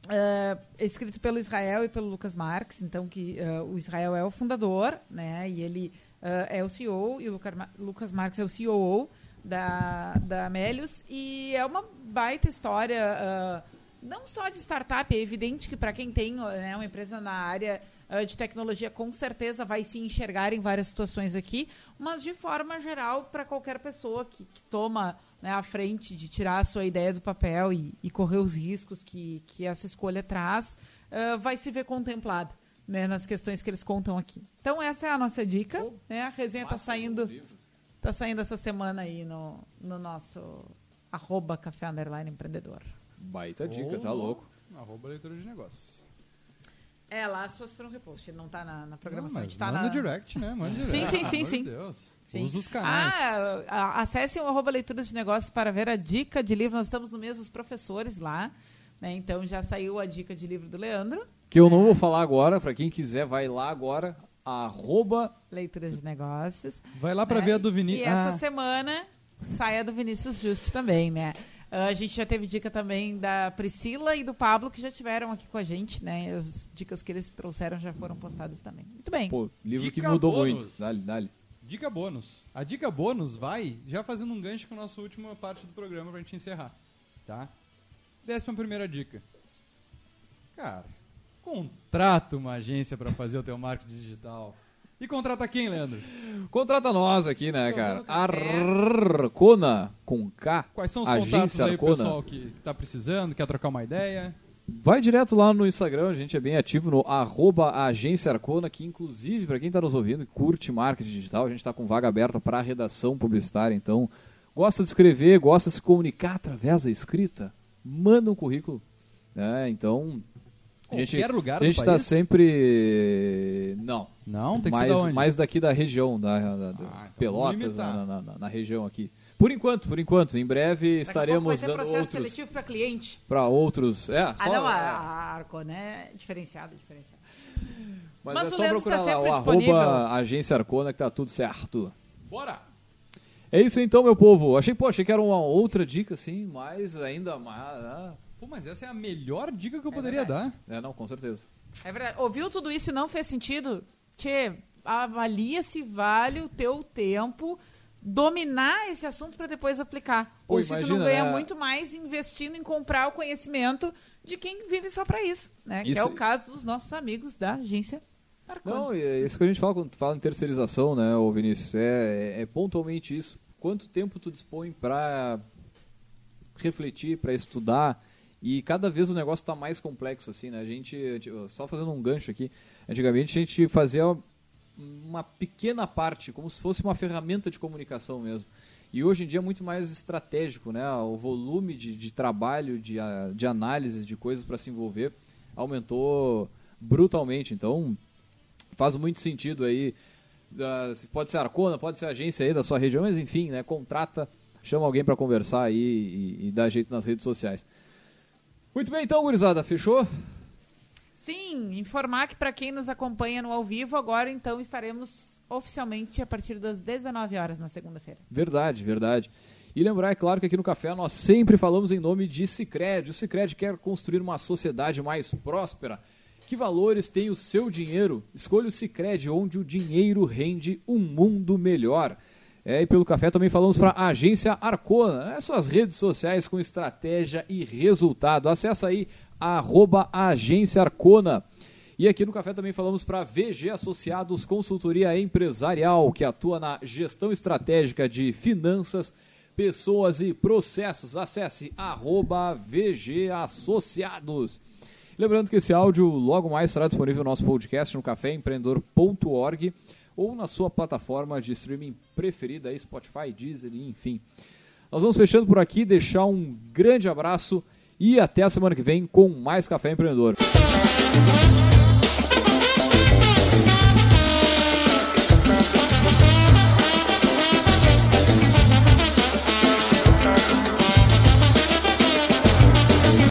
[0.06, 4.30] Uh, escrito pelo Israel e pelo Lucas Marx, então que uh, o Israel é o
[4.30, 5.50] fundador, né?
[5.50, 5.92] E ele
[6.22, 7.40] uh, é o CEO e o
[7.76, 9.10] Lucas Marx é o CEO
[9.44, 13.64] da da Melius e é uma baita história,
[14.02, 17.80] não só de startup, é evidente que para quem tem né, uma empresa na área
[18.26, 23.24] de tecnologia com certeza vai se enxergar em várias situações aqui, mas de forma geral
[23.30, 27.20] para qualquer pessoa que, que toma né, à frente de tirar a sua ideia do
[27.20, 30.76] papel e, e correr os riscos que, que essa escolha traz,
[31.10, 32.54] uh, vai se ver contemplada
[32.86, 34.42] né, nas questões que eles contam aqui.
[34.60, 35.82] Então essa é a nossa dica.
[35.82, 36.22] Oh, né?
[36.22, 37.28] A resenha está saindo,
[38.00, 40.64] tá saindo essa semana aí no, no nosso
[41.10, 42.82] arroba café underline empreendedor.
[43.18, 44.48] Baita dica, tá louco.
[44.74, 46.05] Arroba leitura de negócios.
[47.08, 49.40] É, lá as suas foram repost, não está na, na programação.
[49.40, 49.88] Não, mas tá manda na...
[49.88, 50.54] direct, né?
[50.54, 50.90] Manda direct.
[50.90, 51.64] Sim, sim, sim, sim.
[51.64, 52.12] Deus.
[52.26, 52.44] sim.
[52.44, 53.14] Usa os canais.
[53.68, 56.76] Ah, acessem o arroba leituras de negócios para ver a dica de livro.
[56.76, 58.50] Nós estamos no mês dos professores lá.
[59.00, 59.12] Né?
[59.12, 61.26] Então já saiu a dica de livro do Leandro.
[61.48, 65.32] Que eu não vou falar agora, para quem quiser, vai lá agora, arroba...
[65.50, 66.82] Leituras de negócios.
[67.00, 67.46] Vai lá para né?
[67.46, 68.06] ver a do Vinícius.
[68.06, 68.38] E essa ah.
[68.38, 69.06] semana
[69.40, 71.34] sai a do Vinícius Juste também, né?
[71.70, 75.32] Uh, a gente já teve dica também da Priscila e do Pablo, que já tiveram
[75.32, 76.34] aqui com a gente, né?
[76.36, 78.84] As dicas que eles trouxeram já foram postadas também.
[78.84, 79.28] Muito bem.
[79.28, 80.54] Pô, livro dica que mudou bônus.
[80.54, 80.78] muito.
[80.78, 81.30] Dale, dale.
[81.62, 82.46] Dica bônus.
[82.54, 86.12] A dica bônus vai já fazendo um gancho com a nossa última parte do programa
[86.12, 86.72] pra gente encerrar.
[87.26, 87.48] Tá?
[88.24, 89.20] Décima primeira dica.
[90.54, 90.84] Cara,
[91.42, 94.54] contrata uma agência para fazer o teu marketing digital.
[94.98, 95.98] E contrata quem, Leandro?
[96.50, 98.02] Contrata nós aqui, né, cara?
[98.08, 100.64] Arcona, com K.
[100.74, 101.96] Quais são os contatos aí, Arcona.
[101.96, 104.34] pessoal que, que tá precisando, quer trocar uma ideia?
[104.66, 108.84] Vai direto lá no Instagram, a gente é bem ativo no arroba Agência Arcona, que
[108.84, 112.08] inclusive, para quem está nos ouvindo e curte marketing digital, a gente está com vaga
[112.08, 114.10] aberta para redação publicitária, então
[114.54, 118.82] gosta de escrever, gosta de se comunicar através da escrita, manda um currículo.
[119.34, 119.68] Né?
[119.68, 120.22] Então,
[120.90, 123.76] a gente, Qualquer lugar a gente está sempre.
[123.78, 124.06] Não.
[124.26, 124.60] Não?
[124.60, 125.12] Tem que mais, ser da onde?
[125.12, 128.86] mais daqui da região, da, da, da ah, então Pelotas, na, na, na, na, região
[128.86, 129.10] aqui.
[129.36, 130.38] Por enquanto, por enquanto.
[130.38, 132.10] Em breve Daqui estaremos dando processo outros.
[132.10, 133.20] seletivo para cliente.
[133.28, 134.08] Para outros.
[134.08, 137.16] É, ah, só, não, a, a Arcona é diferenciada, diferenciada.
[138.22, 141.92] Mas, Mas é só procurar tá lá, o arroba agência Arcona que tá tudo certo.
[142.28, 142.60] Bora!
[143.50, 144.56] É isso então, meu povo.
[144.56, 147.84] Achei, pô, achei que era uma outra dica, assim, mas ainda mais.
[147.84, 150.52] Ah, Pô, mas essa é a melhor dica que eu é poderia verdade.
[150.66, 150.76] dar.
[150.76, 151.46] É, não, com certeza.
[151.84, 152.18] É verdade.
[152.18, 153.84] Ouviu tudo isso e não fez sentido?
[154.16, 157.58] Tchê, avalia se vale o teu tempo
[158.00, 160.42] dominar esse assunto para depois aplicar.
[160.46, 161.30] Pô, Ou se imagina, tu não ganha é...
[161.30, 165.82] muito mais investindo em comprar o conhecimento de quem vive só para isso, né?
[165.82, 165.92] Isso...
[165.92, 168.00] Que é o caso dos nossos amigos da agência
[168.48, 168.76] Arcona.
[168.76, 171.74] Não, é isso que a gente fala quando fala em terceirização, né, ô Vinícius?
[171.74, 173.40] É, é, é pontualmente isso.
[173.58, 175.40] Quanto tempo tu dispõe para
[176.56, 178.00] refletir, para estudar,
[178.42, 180.60] e cada vez o negócio está mais complexo, assim, né?
[180.60, 180.96] A gente,
[181.48, 182.50] só fazendo um gancho aqui,
[182.88, 184.16] antigamente a gente fazia
[184.76, 188.48] uma pequena parte, como se fosse uma ferramenta de comunicação mesmo.
[188.92, 190.88] E hoje em dia é muito mais estratégico, né?
[190.92, 192.96] O volume de, de trabalho, de,
[193.34, 195.12] de análise de coisas para se envolver
[195.54, 196.48] aumentou
[196.80, 197.54] brutalmente.
[197.54, 197.96] Então,
[198.76, 199.94] faz muito sentido aí.
[200.52, 203.62] Uh, pode ser Arcona, pode ser agência aí da sua região, mas enfim, né?
[203.62, 204.28] Contrata,
[204.62, 207.66] chama alguém para conversar aí e, e dá jeito nas redes sociais.
[208.76, 210.06] Muito bem, então, gurizada, fechou?
[211.14, 216.26] Sim, informar que para quem nos acompanha no ao vivo, agora então estaremos oficialmente a
[216.26, 218.20] partir das 19 horas na segunda-feira.
[218.30, 219.30] Verdade, verdade.
[219.74, 223.12] E lembrar, é claro, que aqui no Café nós sempre falamos em nome de Cicred.
[223.12, 225.98] O Cicred quer construir uma sociedade mais próspera.
[226.46, 228.22] Que valores tem o seu dinheiro?
[228.34, 232.14] Escolha o Cicred, onde o dinheiro rende um mundo melhor.
[232.68, 235.40] É, e pelo café também falamos para a agência Arcona, né?
[235.40, 238.48] suas redes sociais com estratégia e resultado.
[238.48, 239.06] Acesse aí
[239.38, 241.44] arroba agência Arcona.
[241.96, 247.30] E aqui no café também falamos para VG Associados Consultoria Empresarial, que atua na gestão
[247.30, 249.14] estratégica de finanças,
[249.54, 251.16] pessoas e processos.
[251.16, 254.60] Acesse arroba VG Associados.
[255.16, 259.72] Lembrando que esse áudio logo mais será disponível no nosso podcast no caféempreendedor.org
[260.16, 264.20] ou na sua plataforma de streaming preferida, Spotify, Deezer, enfim.
[264.90, 267.62] Nós vamos fechando por aqui, deixar um grande abraço
[267.98, 270.36] e até a semana que vem com mais Café Empreendedor.